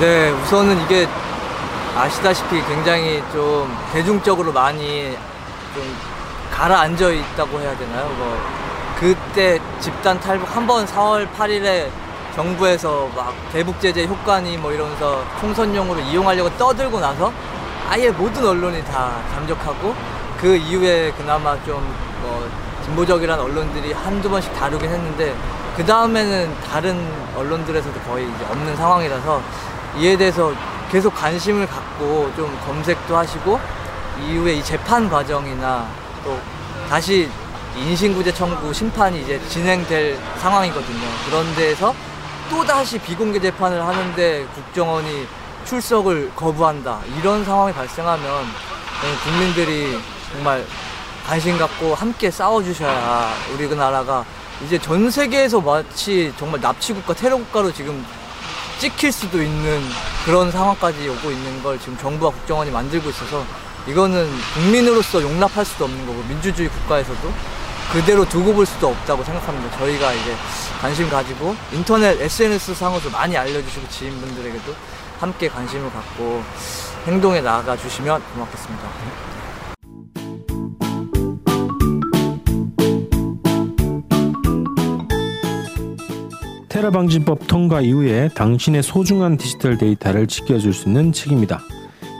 네 0.00 0.30
우선은 0.30 0.80
이게 0.82 1.06
아시다시피 1.96 2.62
굉장히 2.66 3.22
좀 3.32 3.76
대중적으로 3.92 4.50
많이 4.52 5.16
좀 5.74 5.96
가라앉아 6.50 7.10
있다고 7.10 7.60
해야 7.60 7.76
되나요? 7.76 8.08
뭐 8.16 8.38
그때 8.98 9.58
집단 9.78 10.18
탈북 10.18 10.54
한 10.56 10.66
번 10.66 10.86
4월 10.86 11.28
8일에 11.32 11.88
정부에서 12.34 13.10
막 13.14 13.34
대북 13.52 13.80
제재 13.80 14.06
효과니 14.06 14.56
뭐 14.56 14.72
이러면서 14.72 15.22
총선용으로 15.40 16.00
이용하려고 16.00 16.48
떠들고 16.56 17.00
나서 17.00 17.32
아예 17.90 18.08
모든 18.10 18.46
언론이 18.46 18.82
다 18.84 19.20
잠적하고 19.34 19.94
그 20.40 20.56
이후에 20.56 21.12
그나마 21.12 21.56
좀뭐 21.64 22.48
진보적이란 22.84 23.38
언론들이 23.38 23.92
한두 23.92 24.30
번씩 24.30 24.54
다루긴 24.54 24.88
했는데 24.90 25.34
그 25.76 25.84
다음에는 25.84 26.54
다른 26.70 27.12
언론들에서도 27.36 28.00
거의 28.00 28.24
이제 28.24 28.44
없는 28.50 28.76
상황이라서 28.76 29.42
이에 29.98 30.16
대해서 30.16 30.52
계속 30.90 31.14
관심을 31.14 31.66
갖고 31.66 32.32
좀 32.36 32.56
검색도 32.66 33.16
하시고 33.16 33.60
이후에 34.26 34.54
이 34.54 34.64
재판 34.64 35.08
과정이나 35.08 35.88
또 36.24 36.38
다시 36.88 37.28
인신구제 37.76 38.34
청구 38.34 38.72
심판이 38.72 39.22
이제 39.22 39.40
진행될 39.48 40.18
상황이거든요. 40.38 41.06
그런 41.26 41.54
데에서 41.54 41.94
또 42.50 42.64
다시 42.64 42.98
비공개 42.98 43.40
재판을 43.40 43.86
하는데 43.86 44.46
국정원이 44.54 45.26
출석을 45.64 46.32
거부한다 46.34 47.00
이런 47.18 47.44
상황이 47.44 47.72
발생하면 47.72 48.26
국민들이 49.22 49.98
정말 50.32 50.64
관심 51.26 51.56
갖고 51.58 51.94
함께 51.94 52.30
싸워주셔야 52.30 53.32
우리 53.54 53.68
나라가 53.74 54.24
이제 54.64 54.78
전 54.78 55.10
세계에서 55.10 55.60
마치 55.60 56.32
정말 56.36 56.60
납치국가 56.60 57.14
테러국가로 57.14 57.72
지금 57.72 58.04
찍힐 58.80 59.12
수도 59.12 59.42
있는 59.42 59.82
그런 60.24 60.50
상황까지 60.50 61.06
오고 61.06 61.30
있는 61.30 61.62
걸 61.62 61.78
지금 61.78 61.98
정부와 61.98 62.30
국정원이 62.32 62.70
만들고 62.70 63.10
있어서 63.10 63.44
이거는 63.86 64.26
국민으로서 64.54 65.20
용납할 65.20 65.66
수도 65.66 65.84
없는 65.84 66.06
거고 66.06 66.22
민주주의 66.22 66.70
국가에서도 66.70 67.30
그대로 67.92 68.24
두고 68.24 68.54
볼 68.54 68.64
수도 68.64 68.88
없다고 68.88 69.22
생각합니다. 69.22 69.76
저희가 69.76 70.14
이제 70.14 70.34
관심 70.80 71.10
가지고 71.10 71.54
인터넷 71.72 72.18
SNS 72.18 72.74
상으로 72.74 73.10
많이 73.10 73.36
알려주시고 73.36 73.86
지인분들에게도 73.90 74.74
함께 75.18 75.48
관심을 75.48 75.92
갖고 75.92 76.42
행동에 77.06 77.42
나아가 77.42 77.76
주시면 77.76 78.22
고맙겠습니다. 78.32 79.29
테러 86.80 86.90
방지법 86.90 87.46
통과 87.46 87.82
이후에 87.82 88.30
당신의 88.34 88.82
소중한 88.82 89.36
디지털 89.36 89.76
데이터를 89.76 90.26
지켜줄 90.26 90.72
수 90.72 90.88
있는 90.88 91.12
책입니다. 91.12 91.60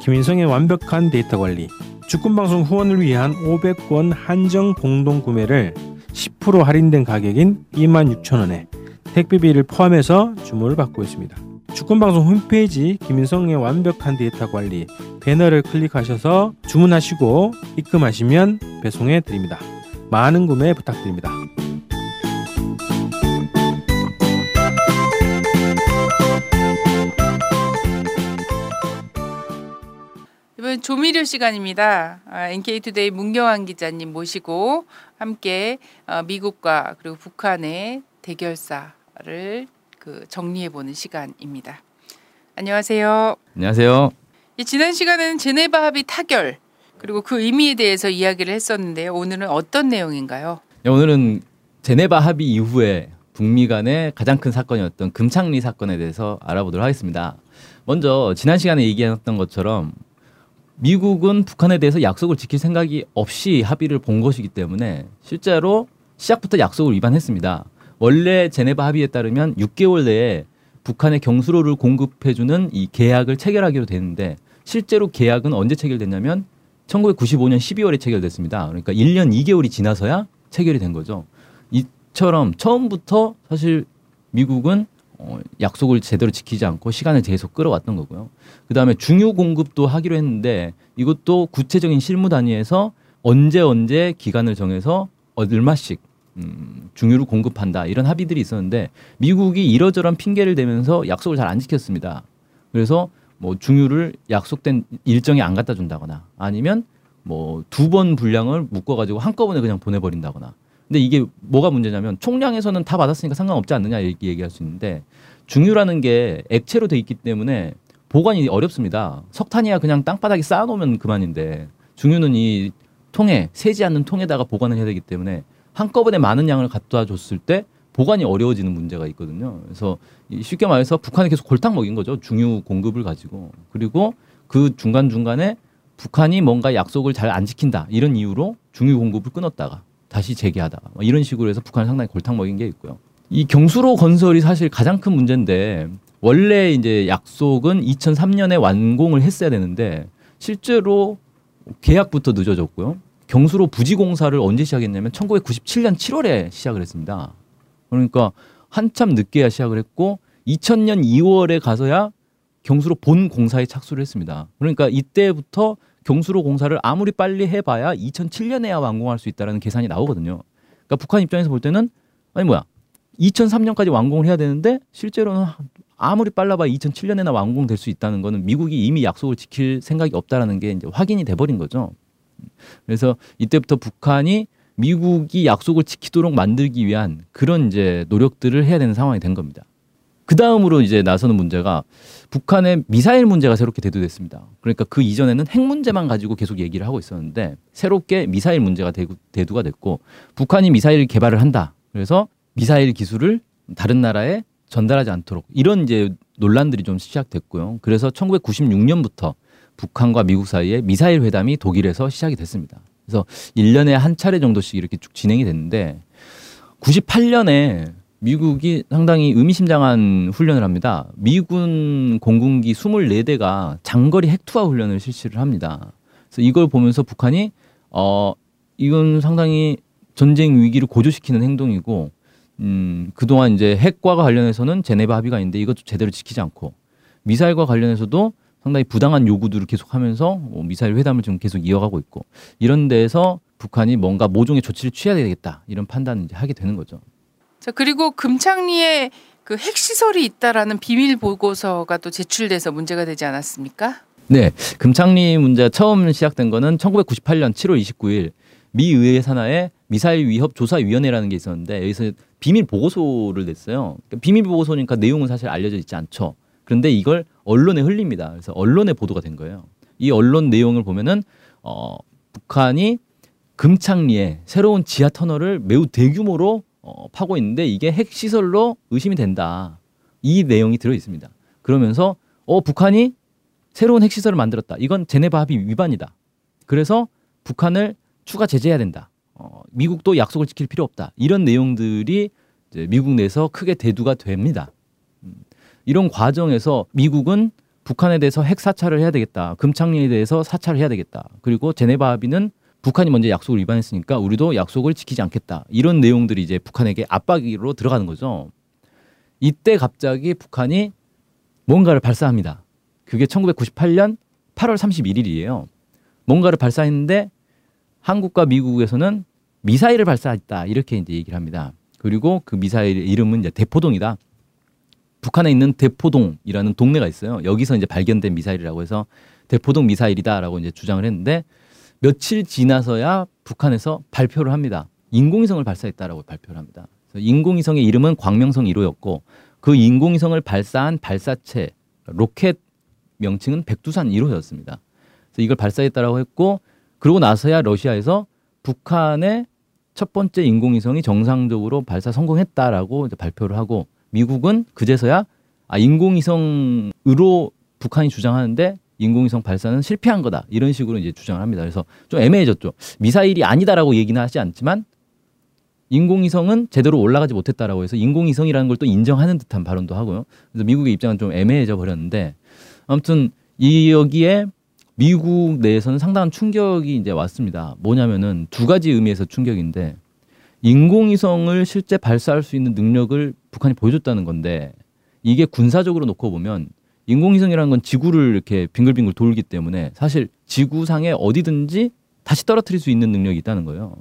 김인성의 0.02 0.45
완벽한 0.45 1.09
데이터 1.09 1.38
관리. 1.38 1.67
주권 2.11 2.37
방송 2.37 2.61
후원을 2.61 3.00
위한 3.00 3.33
500권 3.33 4.12
한정 4.14 4.75
공동 4.75 5.23
구매를 5.23 5.73
10% 6.12 6.62
할인된 6.62 7.05
가격인 7.05 7.64
26,000원에 7.73 8.67
택배비를 9.14 9.62
포함해서 9.62 10.35
주문을 10.45 10.76
받고 10.76 11.02
있습니다. 11.05 11.35
주권방송 11.73 12.26
홈페이지 12.26 12.99
김인성의 13.07 13.57
완벽한 13.57 14.19
데이터 14.19 14.50
관리 14.50 14.87
배너를 15.21 15.62
클릭하셔서 15.62 16.52
주문하시고 16.69 17.55
입금하시면 17.79 18.59
배송해 18.83 19.21
드립니다. 19.21 19.59
많은 20.11 20.47
구매 20.47 20.75
부탁드립니다. 20.75 21.31
여러분 30.71 30.83
조미료 30.83 31.25
시간입니다. 31.25 32.21
아, 32.27 32.49
NK투데이 32.50 33.11
문경환 33.11 33.65
기자님 33.65 34.12
모시고 34.12 34.85
함께 35.19 35.79
어, 36.07 36.23
미국과 36.23 36.95
그리고 37.00 37.17
북한의 37.17 38.03
대결사를 38.23 39.67
그 39.99 40.25
정리해보는 40.29 40.95
시간입니다. 40.95 41.83
안녕하세요. 42.55 43.35
안녕하세요. 43.57 44.11
이 44.59 44.65
지난 44.65 44.93
시간에는 44.93 45.39
제네바 45.39 45.83
합의 45.83 46.05
타결 46.07 46.59
그리고 46.99 47.23
그 47.23 47.41
의미에 47.41 47.75
대해서 47.75 48.09
이야기를 48.09 48.55
했었는데요. 48.55 49.12
오늘은 49.12 49.49
어떤 49.49 49.89
내용인가요? 49.89 50.61
네, 50.85 50.91
오늘은 50.91 51.43
제네바 51.83 52.21
합의 52.21 52.47
이후에 52.47 53.11
북미 53.33 53.67
간의 53.67 54.12
가장 54.15 54.39
큰 54.39 54.53
사건이었던 54.53 55.11
금창리 55.15 55.61
사건에 55.61 55.97
대해서 55.99 56.39
알아보도록 56.43 56.85
하겠습니다. 56.85 57.37
먼저 57.87 58.35
지난 58.37 58.57
시간에 58.57 58.85
얘기했던 58.85 59.37
것처럼 59.37 59.95
미국은 60.83 61.45
북한에 61.45 61.77
대해서 61.77 62.01
약속을 62.01 62.37
지킬 62.37 62.59
생각이 62.59 63.05
없이 63.13 63.61
합의를 63.61 63.99
본 63.99 64.21
것이기 64.23 64.49
때문에 64.49 65.07
실제로 65.21 65.89
시작부터 66.17 66.59
약속을 66.59 66.95
위반했습니다. 66.95 67.65
원래 67.99 68.49
제네바 68.49 68.87
합의에 68.87 69.09
따르면 69.09 69.57
6개월 69.57 70.05
내에 70.05 70.47
북한에 70.83 71.19
경수로를 71.19 71.77
공급해주는 71.77 72.71
이 72.73 72.89
계약을 72.91 73.37
체결하기로 73.37 73.85
되는데 73.85 74.37
실제로 74.65 75.09
계약은 75.09 75.53
언제 75.53 75.75
체결됐냐면 75.75 76.47
1995년 76.87 77.59
12월에 77.59 78.01
체결됐습니다. 78.01 78.67
그러니까 78.69 78.95
1년 78.95 79.33
2개월이 79.35 79.71
지나서야 79.71 80.27
체결이 80.49 80.79
된 80.79 80.95
거죠. 80.95 81.27
이처럼 81.71 82.55
처음부터 82.55 83.35
사실 83.51 83.85
미국은 84.31 84.87
어, 85.23 85.39
약속을 85.61 86.00
제대로 86.00 86.31
지키지 86.31 86.65
않고 86.65 86.91
시간을 86.91 87.21
계속 87.23 87.53
끌어왔던 87.53 87.95
거고요. 87.97 88.31
그 88.67 88.75
다음에 88.75 88.95
중요 88.95 89.35
공급도 89.35 89.87
하기로 89.87 90.17
했는데 90.17 90.73
이것도 90.97 91.49
구체적인 91.50 92.00
실무 92.00 92.29
단위에서 92.31 92.93
언제 93.23 93.61
언제 93.61 94.15
기간을 94.17 94.55
정해서 94.55 95.09
얼마씩 95.35 96.00
음, 96.39 96.89
중유를 96.95 97.27
공급한다 97.27 97.87
이런 97.87 98.07
합의들이 98.07 98.41
있었는데 98.41 98.89
미국이 99.19 99.71
이러저런 99.71 100.17
핑계를 100.17 100.55
대면서 100.55 101.07
약속을 101.07 101.37
잘 101.37 101.49
안 101.49 101.59
지켰습니다. 101.59 102.23
그래서 102.73 103.11
뭐 103.37 103.57
중유를 103.59 104.15
약속된 104.31 104.85
일정에 105.05 105.43
안 105.43 105.55
갖다 105.55 105.75
준다거나 105.75 106.25
아니면 106.39 106.85
뭐 107.25 107.62
두 107.69 107.91
번 107.91 108.17
분량을 108.17 108.69
묶어가지고 108.71 109.19
한꺼번에 109.19 109.61
그냥 109.61 109.79
보내버린다거나 109.79 110.55
근데 110.91 110.99
이게 110.99 111.25
뭐가 111.39 111.71
문제냐면 111.71 112.19
총량에서는 112.19 112.83
다 112.83 112.97
받았으니까 112.97 113.37
상관없지 113.37 113.73
않느냐 113.75 114.03
얘기, 114.03 114.27
얘기할 114.27 114.51
수 114.51 114.65
있는데 114.65 115.05
중유라는 115.47 116.01
게 116.01 116.43
액체로 116.51 116.89
돼 116.89 116.99
있기 116.99 117.15
때문에 117.15 117.75
보관이 118.09 118.49
어렵습니다. 118.49 119.23
석탄이야 119.31 119.79
그냥 119.79 120.03
땅바닥에 120.03 120.43
쌓아놓으면 120.43 120.99
그만인데 120.99 121.69
중유는 121.95 122.35
이 122.35 122.73
통에 123.13 123.51
새지 123.53 123.85
않는 123.85 124.03
통에다가 124.03 124.43
보관을 124.43 124.79
해야 124.79 124.85
되기 124.85 124.99
때문에 124.99 125.45
한꺼번에 125.75 126.19
많은 126.19 126.49
양을 126.49 126.69
갖다 126.69 127.05
줬을 127.05 127.39
때 127.39 127.65
보관이 127.93 128.25
어려워지는 128.25 128.73
문제가 128.73 129.07
있거든요. 129.09 129.61
그래서 129.63 129.97
쉽게 130.43 130.67
말해서 130.67 130.97
북한이 130.97 131.29
계속 131.29 131.47
골탕 131.47 131.77
먹인 131.77 131.95
거죠. 131.95 132.19
중유 132.19 132.63
공급을 132.65 133.05
가지고 133.05 133.53
그리고 133.71 134.15
그 134.49 134.75
중간 134.75 135.09
중간에 135.09 135.55
북한이 135.97 136.41
뭔가 136.41 136.75
약속을 136.75 137.13
잘 137.13 137.31
안 137.31 137.47
지킨다 137.47 137.87
이런 137.91 138.17
이유로 138.17 138.57
중유 138.73 138.99
공급을 138.99 139.31
끊었다가 139.31 139.83
다시 140.11 140.35
재개하다가 140.35 140.90
뭐 140.95 141.02
이런 141.02 141.23
식으로 141.23 141.49
해서 141.49 141.62
북한이 141.62 141.87
상당히 141.87 142.09
골탕 142.09 142.37
먹인 142.37 142.57
게 142.57 142.67
있고요. 142.67 142.99
이 143.31 143.45
경수로 143.47 143.95
건설이 143.95 144.40
사실 144.40 144.69
가장 144.69 145.00
큰 145.00 145.12
문제인데 145.12 145.88
원래 146.21 146.73
이제 146.73 147.07
약속은 147.07 147.81
2003년에 147.83 148.61
완공을 148.61 149.23
했어야 149.23 149.49
되는데 149.49 150.08
실제로 150.39 151.17
계약부터 151.80 152.32
늦어졌고요. 152.32 152.99
경수로 153.28 153.69
부지 153.69 153.95
공사를 153.95 154.39
언제 154.41 154.65
시작했냐면 154.65 155.13
1997년 155.13 155.95
7월에 155.95 156.50
시작을 156.50 156.80
했습니다. 156.82 157.32
그러니까 157.89 158.32
한참 158.69 159.11
늦게야 159.11 159.49
시작을 159.49 159.78
했고 159.78 160.19
2000년 160.49 161.04
2월에 161.04 161.61
가서야 161.61 162.11
경수로 162.63 162.95
본 162.97 163.29
공사에 163.29 163.67
착수를 163.67 164.01
했습니다. 164.01 164.49
그러니까 164.59 164.89
이때부터 164.89 165.77
경수로 166.05 166.43
공사를 166.43 166.77
아무리 166.83 167.13
빨리 167.13 167.47
해봐야 167.47 167.95
2007년에야 167.95 168.81
완공할 168.81 169.19
수 169.19 169.29
있다라는 169.29 169.61
계산이 169.61 169.89
나오거든요. 169.89 170.43
그러니까 170.87 170.97
북한 170.97 171.23
입장에서 171.23 171.49
볼 171.49 171.61
때는 171.61 171.89
아니 172.35 172.47
뭐야 172.47 172.65
2003년까지 173.19 173.93
완공을 173.93 174.27
해야 174.27 174.37
되는데 174.37 174.81
실제로는 174.93 175.47
아무리 175.97 176.31
빨라봐야 176.31 176.71
2007년에나 176.71 177.33
완공될 177.33 177.77
수 177.77 177.91
있다는 177.91 178.23
거는 178.23 178.47
미국이 178.47 178.87
이미 178.87 179.05
약속을 179.05 179.37
지킬 179.37 179.81
생각이 179.83 180.15
없다라는 180.15 180.59
게 180.59 180.71
이제 180.71 180.87
확인이 180.91 181.25
돼버린 181.25 181.59
거죠. 181.59 181.93
그래서 182.87 183.17
이때부터 183.39 183.77
북한이 183.77 184.47
미국이 184.77 185.45
약속을 185.45 185.85
지키도록 185.85 186.33
만들기 186.35 186.87
위한 186.87 187.27
그런 187.33 187.67
이제 187.67 188.07
노력들을 188.09 188.65
해야 188.65 188.79
되는 188.79 188.95
상황이 188.95 189.21
된 189.21 189.35
겁니다. 189.35 189.65
그 190.25 190.37
다음으로 190.37 190.81
이제 190.81 191.03
나서는 191.03 191.35
문제가 191.35 191.83
북한의 192.30 192.84
미사일 192.86 193.26
문제가 193.26 193.56
새롭게 193.56 193.80
대두됐습니다. 193.80 194.47
그러니까 194.60 194.84
그 194.84 195.02
이전에는 195.02 195.47
핵 195.49 195.60
문제만 195.60 196.08
가지고 196.08 196.36
계속 196.36 196.60
얘기를 196.60 196.86
하고 196.86 196.99
있었는데 196.99 197.56
새롭게 197.73 198.26
미사일 198.26 198.60
문제가 198.60 198.93
대두가 199.32 199.62
됐고 199.62 200.00
북한이 200.36 200.71
미사일 200.71 201.06
개발을 201.06 201.40
한다. 201.40 201.75
그래서 201.93 202.28
미사일 202.54 202.93
기술을 202.93 203.40
다른 203.75 204.00
나라에 204.00 204.45
전달하지 204.69 205.10
않도록 205.10 205.45
이런 205.52 205.82
이제 205.82 206.10
논란들이 206.38 206.84
좀 206.84 206.99
시작됐고요. 206.99 207.78
그래서 207.82 208.08
1996년부터 208.10 209.34
북한과 209.76 210.23
미국 210.25 210.47
사이에 210.47 210.80
미사일 210.82 211.23
회담이 211.23 211.56
독일에서 211.56 212.08
시작이 212.08 212.36
됐습니다. 212.36 212.80
그래서 213.06 213.25
1년에 213.56 213.90
한 213.90 214.16
차례 214.16 214.38
정도씩 214.38 214.76
이렇게 214.76 214.97
쭉 214.97 215.14
진행이 215.14 215.45
됐는데 215.45 216.00
98년에 216.80 217.93
미국이 218.23 218.85
상당히 218.91 219.33
의미심장한 219.35 220.30
훈련을 220.35 220.63
합니다. 220.63 221.09
미군 221.17 222.19
공군기 222.21 222.73
24대가 222.73 223.78
장거리 223.83 224.28
핵투하 224.28 224.67
훈련을 224.67 225.00
실시를 225.00 225.41
합니다. 225.41 225.93
그래서 226.28 226.43
이걸 226.43 226.69
보면서 226.69 227.02
북한이 227.02 227.50
어 227.91 228.35
이건 228.76 229.23
상당히 229.23 229.78
전쟁 230.15 230.61
위기를 230.61 230.87
고조시키는 230.87 231.43
행동이고 231.43 232.11
음 232.61 233.11
그동안 233.15 233.54
이제 233.54 233.75
핵과 233.76 234.17
관련해서는 234.17 234.83
제네바 234.83 235.17
합의가 235.17 235.39
있는데 235.41 235.59
이것도 235.59 235.83
제대로 235.87 236.11
지키지 236.11 236.43
않고 236.43 236.75
미사일과 237.23 237.65
관련해서도 237.65 238.35
상당히 238.63 238.85
부당한 238.85 239.26
요구들을 239.26 239.65
계속하면서 239.65 240.37
뭐 240.37 240.63
미사일 240.63 240.95
회담을 240.97 241.23
지금 241.23 241.39
계속 241.39 241.67
이어가고 241.67 241.99
있고 241.99 242.26
이런 242.59 242.89
데서 242.89 243.41
북한이 243.56 243.97
뭔가 243.97 244.28
모종의 244.28 244.61
조치를 244.61 244.91
취해야 244.91 245.17
되겠다 245.17 245.63
이런 245.67 245.87
판단을 245.87 246.26
하게 246.33 246.52
되는 246.52 246.76
거죠. 246.76 247.00
자 247.61 247.71
그리고 247.71 248.11
금창리에 248.11 249.11
그 249.45 249.57
핵시설이 249.57 250.25
있다라는 250.25 250.79
비밀 250.79 251.17
보고서가 251.17 251.99
또 251.99 252.11
제출돼서 252.11 252.73
문제가 252.73 253.05
되지 253.05 253.27
않았습니까? 253.27 254.01
네, 254.29 254.51
금창리 254.79 255.37
문제가 255.37 255.69
처음 255.69 256.11
시작된 256.11 256.49
거는 256.51 256.79
1998년 256.79 257.53
7월 257.53 257.81
29일 257.81 258.33
미 258.71 258.93
의회 258.93 259.21
산하에 259.21 259.71
미사일 259.89 260.29
위협 260.29 260.55
조사 260.55 260.77
위원회라는 260.77 261.29
게 261.29 261.37
있었는데 261.37 261.83
여기서 261.83 262.13
비밀 262.39 262.65
보고서를 262.65 263.45
냈어요. 263.45 263.99
그러니까 264.07 264.21
비밀 264.21 264.45
보고서니까 264.45 264.97
내용은 264.97 265.27
사실 265.27 265.49
알려져 265.49 265.77
있지 265.77 265.95
않죠. 265.95 266.37
그런데 266.65 266.91
이걸 266.91 267.25
언론에 267.45 267.83
흘립니다. 267.83 268.31
그래서 268.31 268.53
언론에 268.53 268.93
보도가 268.95 269.21
된 269.21 269.37
거예요. 269.37 269.65
이 269.99 270.11
언론 270.11 270.49
내용을 270.49 270.83
보면은 270.85 271.23
어, 271.63 271.97
북한이 272.33 272.99
금창리에 273.57 274.41
새로운 274.47 274.85
지하 274.85 275.11
터널을 275.11 275.59
매우 275.59 275.87
대규모로 275.87 276.63
어, 276.82 277.08
파고 277.08 277.36
있는데 277.36 277.66
이게 277.66 277.93
핵 277.93 278.12
시설로 278.12 278.76
의심이 278.90 279.16
된다. 279.16 279.78
이 280.23 280.45
내용이 280.45 280.78
들어 280.78 280.95
있습니다. 280.95 281.28
그러면서 281.62 282.16
어 282.47 282.60
북한이 282.60 283.14
새로운 283.73 284.02
핵 284.02 284.12
시설을 284.12 284.36
만들었다. 284.36 284.76
이건 284.78 285.06
제네바 285.06 285.38
합의 285.38 285.58
위반이다. 285.58 286.14
그래서 286.66 287.08
북한을 287.45 287.95
추가 288.25 288.47
제재해야 288.47 288.78
된다. 288.78 289.10
어, 289.34 289.62
미국도 289.71 290.16
약속을 290.16 290.47
지킬 290.47 290.66
필요 290.66 290.84
없다. 290.84 291.12
이런 291.16 291.45
내용들이 291.45 292.30
미국 292.88 293.14
내에서 293.14 293.49
크게 293.49 293.75
대두가 293.75 294.14
됩니다. 294.14 294.71
음, 295.23 295.34
이런 295.84 296.08
과정에서 296.08 296.86
미국은 296.93 297.50
북한에 297.84 298.19
대해서 298.19 298.43
핵 298.43 298.60
사찰을 298.60 299.00
해야 299.00 299.10
되겠다. 299.10 299.54
금창리에 299.54 300.08
대해서 300.08 300.43
사찰을 300.43 300.78
해야 300.78 300.88
되겠다. 300.88 301.28
그리고 301.40 301.73
제네바 301.73 302.10
합의는 302.10 302.50
북한이 302.82 303.10
먼저 303.10 303.28
약속을 303.28 303.60
위반했으니까 303.60 304.19
우리도 304.19 304.54
약속을 304.54 304.95
지키지 304.95 305.21
않겠다. 305.23 305.64
이런 305.69 306.00
내용들이 306.00 306.43
이제 306.43 306.58
북한에게 306.58 307.04
압박으로 307.08 307.75
들어가는 307.75 308.06
거죠. 308.06 308.50
이때 309.38 309.76
갑자기 309.76 310.34
북한이 310.34 310.93
뭔가를 311.64 312.00
발사합니다. 312.00 312.62
그게 313.04 313.26
1998년 313.26 314.16
8월 314.54 314.76
31일이에요. 314.76 315.66
뭔가를 316.25 316.56
발사했는데 316.56 317.30
한국과 318.00 318.47
미국에서는 318.47 319.25
미사일을 319.62 320.04
발사했다. 320.04 320.66
이렇게 320.66 320.97
이제 320.97 321.12
얘기를 321.12 321.36
합니다. 321.36 321.73
그리고 321.99 322.43
그 322.45 322.56
미사일 322.56 322.97
이름은 322.97 323.40
이제 323.40 323.50
대포동이다. 323.50 324.16
북한에 325.21 325.50
있는 325.50 325.75
대포동이라는 325.75 326.75
동네가 326.75 327.06
있어요. 327.06 327.40
여기서 327.45 327.76
이제 327.76 327.84
발견된 327.84 328.34
미사일이라고 328.34 328.80
해서 328.80 329.06
대포동 329.49 329.86
미사일이다라고 329.86 330.58
이제 330.60 330.71
주장을 330.71 331.04
했는데 331.04 331.45
며칠 332.00 332.45
지나서야 332.45 333.26
북한에서 333.45 334.02
발표를 334.10 334.52
합니다. 334.52 334.89
인공위성을 335.10 335.63
발사했다라고 335.63 336.23
발표를 336.23 336.58
합니다. 336.58 336.86
인공위성의 337.15 337.84
이름은 337.84 338.17
광명성 338.17 338.65
1호였고 338.65 339.21
그 339.60 339.75
인공위성을 339.75 340.41
발사한 340.41 340.99
발사체 340.99 341.71
로켓 342.06 342.58
명칭은 343.19 343.65
백두산 343.65 344.08
1호였습니다. 344.08 344.78
그래서 345.28 345.43
이걸 345.43 345.56
발사했다라고 345.56 346.19
했고 346.21 346.60
그러고 346.99 347.19
나서야 347.19 347.60
러시아에서 347.60 348.26
북한의 348.63 349.45
첫 349.93 350.15
번째 350.15 350.43
인공위성이 350.43 351.02
정상적으로 351.02 351.82
발사 351.82 352.13
성공했다라고 352.13 353.08
발표를 353.19 353.58
하고 353.58 353.86
미국은 354.08 354.65
그제서야 354.73 355.26
아 355.69 355.78
인공위성으로 355.78 357.50
북한이 357.78 358.08
주장하는데 358.08 358.78
인공위성 359.00 359.43
발사는 359.43 359.82
실패한 359.82 360.23
거다 360.23 360.45
이런 360.50 360.73
식으로 360.73 360.99
이제 360.99 361.10
주장을 361.10 361.41
합니다. 361.41 361.63
그래서 361.63 361.84
좀 362.08 362.21
애매해졌죠. 362.21 362.73
미사일이 363.00 363.43
아니다라고 363.43 363.97
얘기는 363.97 364.21
하지 364.21 364.39
않지만 364.39 364.84
인공위성은 365.89 366.69
제대로 366.71 367.00
올라가지 367.00 367.34
못했다라고 367.34 367.82
해서 367.82 367.97
인공위성이라는 367.97 368.69
걸 368.69 368.76
또 368.76 368.86
인정하는 368.86 369.39
듯한 369.39 369.65
발언도 369.65 369.95
하고요. 369.97 370.25
그래서 370.52 370.65
미국의 370.65 370.93
입장은 370.93 371.19
좀 371.19 371.32
애매해져 371.32 371.76
버렸는데 371.76 372.34
아무튼 372.86 373.30
이 373.58 373.91
여기에 373.91 374.47
미국 374.95 375.58
내에서는 375.60 375.99
상당한 375.99 376.30
충격이 376.30 376.95
이제 376.97 377.10
왔습니다. 377.10 377.75
뭐냐면은 377.80 378.47
두 378.50 378.67
가지 378.67 378.91
의미에서 378.91 379.25
충격인데 379.25 379.97
인공위성을 380.63 381.65
실제 381.67 381.97
발사할 381.97 382.43
수 382.43 382.54
있는 382.54 382.75
능력을 382.75 383.32
북한이 383.50 383.75
보여줬다는 383.75 384.25
건데 384.25 384.73
이게 385.23 385.47
군사적으로 385.47 386.04
놓고 386.06 386.30
보면 386.30 386.69
인공위성이라는 387.06 387.71
건 387.71 387.82
지구를 387.82 388.32
이렇게 388.34 388.67
빙글빙글 388.73 389.15
돌기 389.15 389.43
때문에 389.43 389.91
사실 389.95 390.28
지구상에 390.47 391.13
어디든지 391.13 391.91
다시 392.23 392.47
떨어뜨릴 392.47 392.80
수 392.80 392.91
있는 392.91 393.10
능력이 393.13 393.39
있다는 393.39 393.65
거예요. 393.65 393.97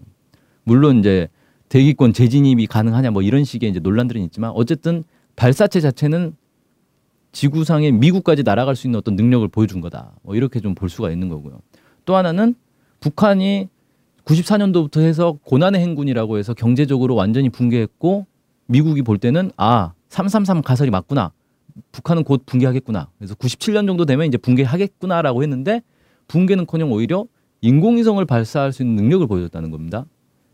물론 0.64 1.00
이제 1.00 1.28
대기권 1.70 2.14
재진입이 2.14 2.68
가능하냐 2.68 3.12
뭐 3.12 3.22
이런 3.22 3.44
식의 3.44 3.70
이제 3.70 3.80
논란들은 3.80 4.22
있지만 4.24 4.52
어쨌든 4.54 5.04
발사체 5.36 5.80
자체는 5.80 6.36
지구상에 7.32 7.92
미국까지 7.92 8.44
날아갈 8.44 8.76
수 8.76 8.88
있는 8.88 8.98
어떤 8.98 9.16
능력을 9.16 9.48
보여준 9.48 9.82
거다. 9.82 10.14
뭐 10.24 10.36
이렇게 10.36 10.60
좀 10.60 10.74
볼 10.76 10.90
수가 10.90 11.12
있는 11.12 11.30
거고요. 11.30 11.62
또 12.06 12.16
하나는 12.16 12.56
북한이 13.00 13.70
94년도부터 14.26 15.00
해서 15.02 15.38
고난의 15.44 15.82
행군이라고 15.82 16.38
해서 16.38 16.54
경제적으로 16.54 17.16
완전히 17.16 17.50
붕괴했고 17.50 18.26
미국이 18.68 19.02
볼 19.02 19.18
때는 19.18 19.52
아, 19.58 19.94
333 20.10 20.62
가설이 20.62 20.92
맞구나. 20.92 21.32
북한은 21.92 22.24
곧 22.24 22.44
붕괴하겠구나. 22.46 23.10
그래서 23.18 23.36
97년 23.36 23.88
정도 23.88 24.06
되면 24.06 24.28
이제 24.28 24.38
붕괴하겠구나라고 24.38 25.44
했는데 25.44 25.82
붕괴는커녕 26.28 26.92
오히려 26.92 27.26
인공위성을 27.62 28.24
발사할 28.26 28.72
수 28.72 28.84
있는 28.84 28.96
능력을 29.04 29.26
보여줬다는 29.28 29.72
겁니다. 29.72 30.06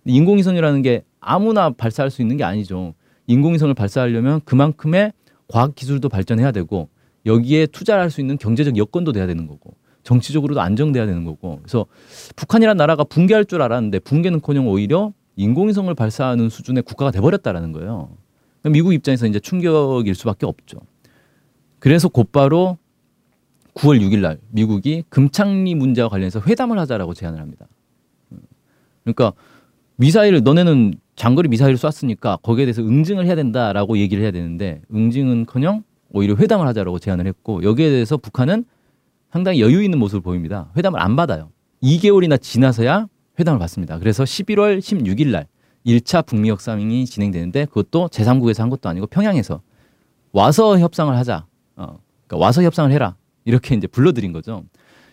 인공위성이라는 0.05 0.81
게 0.81 1.03
아무나 1.19 1.69
발사할 1.69 2.09
수 2.11 2.21
있는 2.21 2.37
게 2.37 2.43
아니죠. 2.43 2.93
인공위성을 3.27 3.73
발사하려면 3.73 4.41
그만큼의 4.45 5.13
과학 5.47 5.75
기술도 5.75 6.09
발전해야 6.09 6.51
되고 6.51 6.89
여기에 7.25 7.67
투자를 7.67 8.03
할 8.03 8.09
수 8.11 8.21
있는 8.21 8.37
경제적 8.37 8.77
여건도 8.77 9.11
돼야 9.11 9.25
되는 9.27 9.47
거고 9.47 9.75
정치적으로도 10.03 10.61
안정돼야 10.61 11.07
되는 11.07 11.23
거고 11.23 11.57
그래서 11.63 11.87
북한이라는 12.35 12.77
나라가 12.77 13.03
붕괴할 13.03 13.45
줄 13.45 13.61
알았는데 13.63 13.99
붕괴는커녕 13.99 14.67
오히려 14.67 15.11
인공위성을 15.35 15.93
발사하는 15.95 16.49
수준의 16.49 16.83
국가가 16.83 17.11
돼버렸다라는 17.11 17.71
거예요. 17.71 18.09
미국 18.63 18.93
입장에서 18.93 19.27
이제 19.27 19.39
충격일 19.39 20.15
수밖에 20.15 20.45
없죠. 20.45 20.79
그래서 21.85 22.07
곧바로 22.07 22.79
9월 23.75 24.01
6일 24.01 24.17
날 24.17 24.39
미국이 24.49 25.03
금창리 25.09 25.75
문제와 25.75 26.09
관련해서 26.09 26.41
회담을 26.41 26.79
하자라고 26.79 27.13
제안을 27.13 27.39
합니다. 27.39 27.67
그러니까 29.03 29.33
미사일을 29.97 30.41
너네는 30.41 30.95
장거리 31.15 31.47
미사일을 31.47 31.77
쐈으니까 31.77 32.39
거기에 32.41 32.65
대해서 32.65 32.81
응징을 32.81 33.27
해야 33.27 33.35
된다라고 33.35 33.99
얘기를 33.99 34.23
해야 34.23 34.31
되는데 34.31 34.81
응징은커녕 34.91 35.83
오히려 36.09 36.33
회담을 36.33 36.65
하자라고 36.65 36.97
제안을 36.97 37.27
했고 37.27 37.61
여기에 37.61 37.91
대해서 37.91 38.17
북한은 38.17 38.65
상당히 39.29 39.61
여유 39.61 39.83
있는 39.83 39.99
모습을 39.99 40.21
보입니다. 40.21 40.71
회담을 40.75 40.99
안 40.99 41.15
받아요. 41.15 41.51
2개월이나 41.83 42.41
지나서야 42.41 43.07
회담을 43.39 43.59
받습니다. 43.59 43.99
그래서 43.99 44.23
11월 44.23 44.79
16일 44.79 45.27
날 45.27 45.45
1차 45.85 46.25
북미 46.25 46.49
협상이 46.49 47.05
진행되는데 47.05 47.65
그것도 47.65 48.07
제3국에서 48.07 48.61
한 48.61 48.71
것도 48.71 48.89
아니고 48.89 49.05
평양에서 49.05 49.61
와서 50.31 50.79
협상을 50.79 51.15
하자. 51.15 51.45
어, 52.25 52.27
그러니까 52.27 52.45
와서 52.45 52.63
협상을 52.63 52.91
해라. 52.91 53.15
이렇게 53.45 53.75
이제 53.75 53.87
불러들인 53.87 54.31
거죠. 54.31 54.63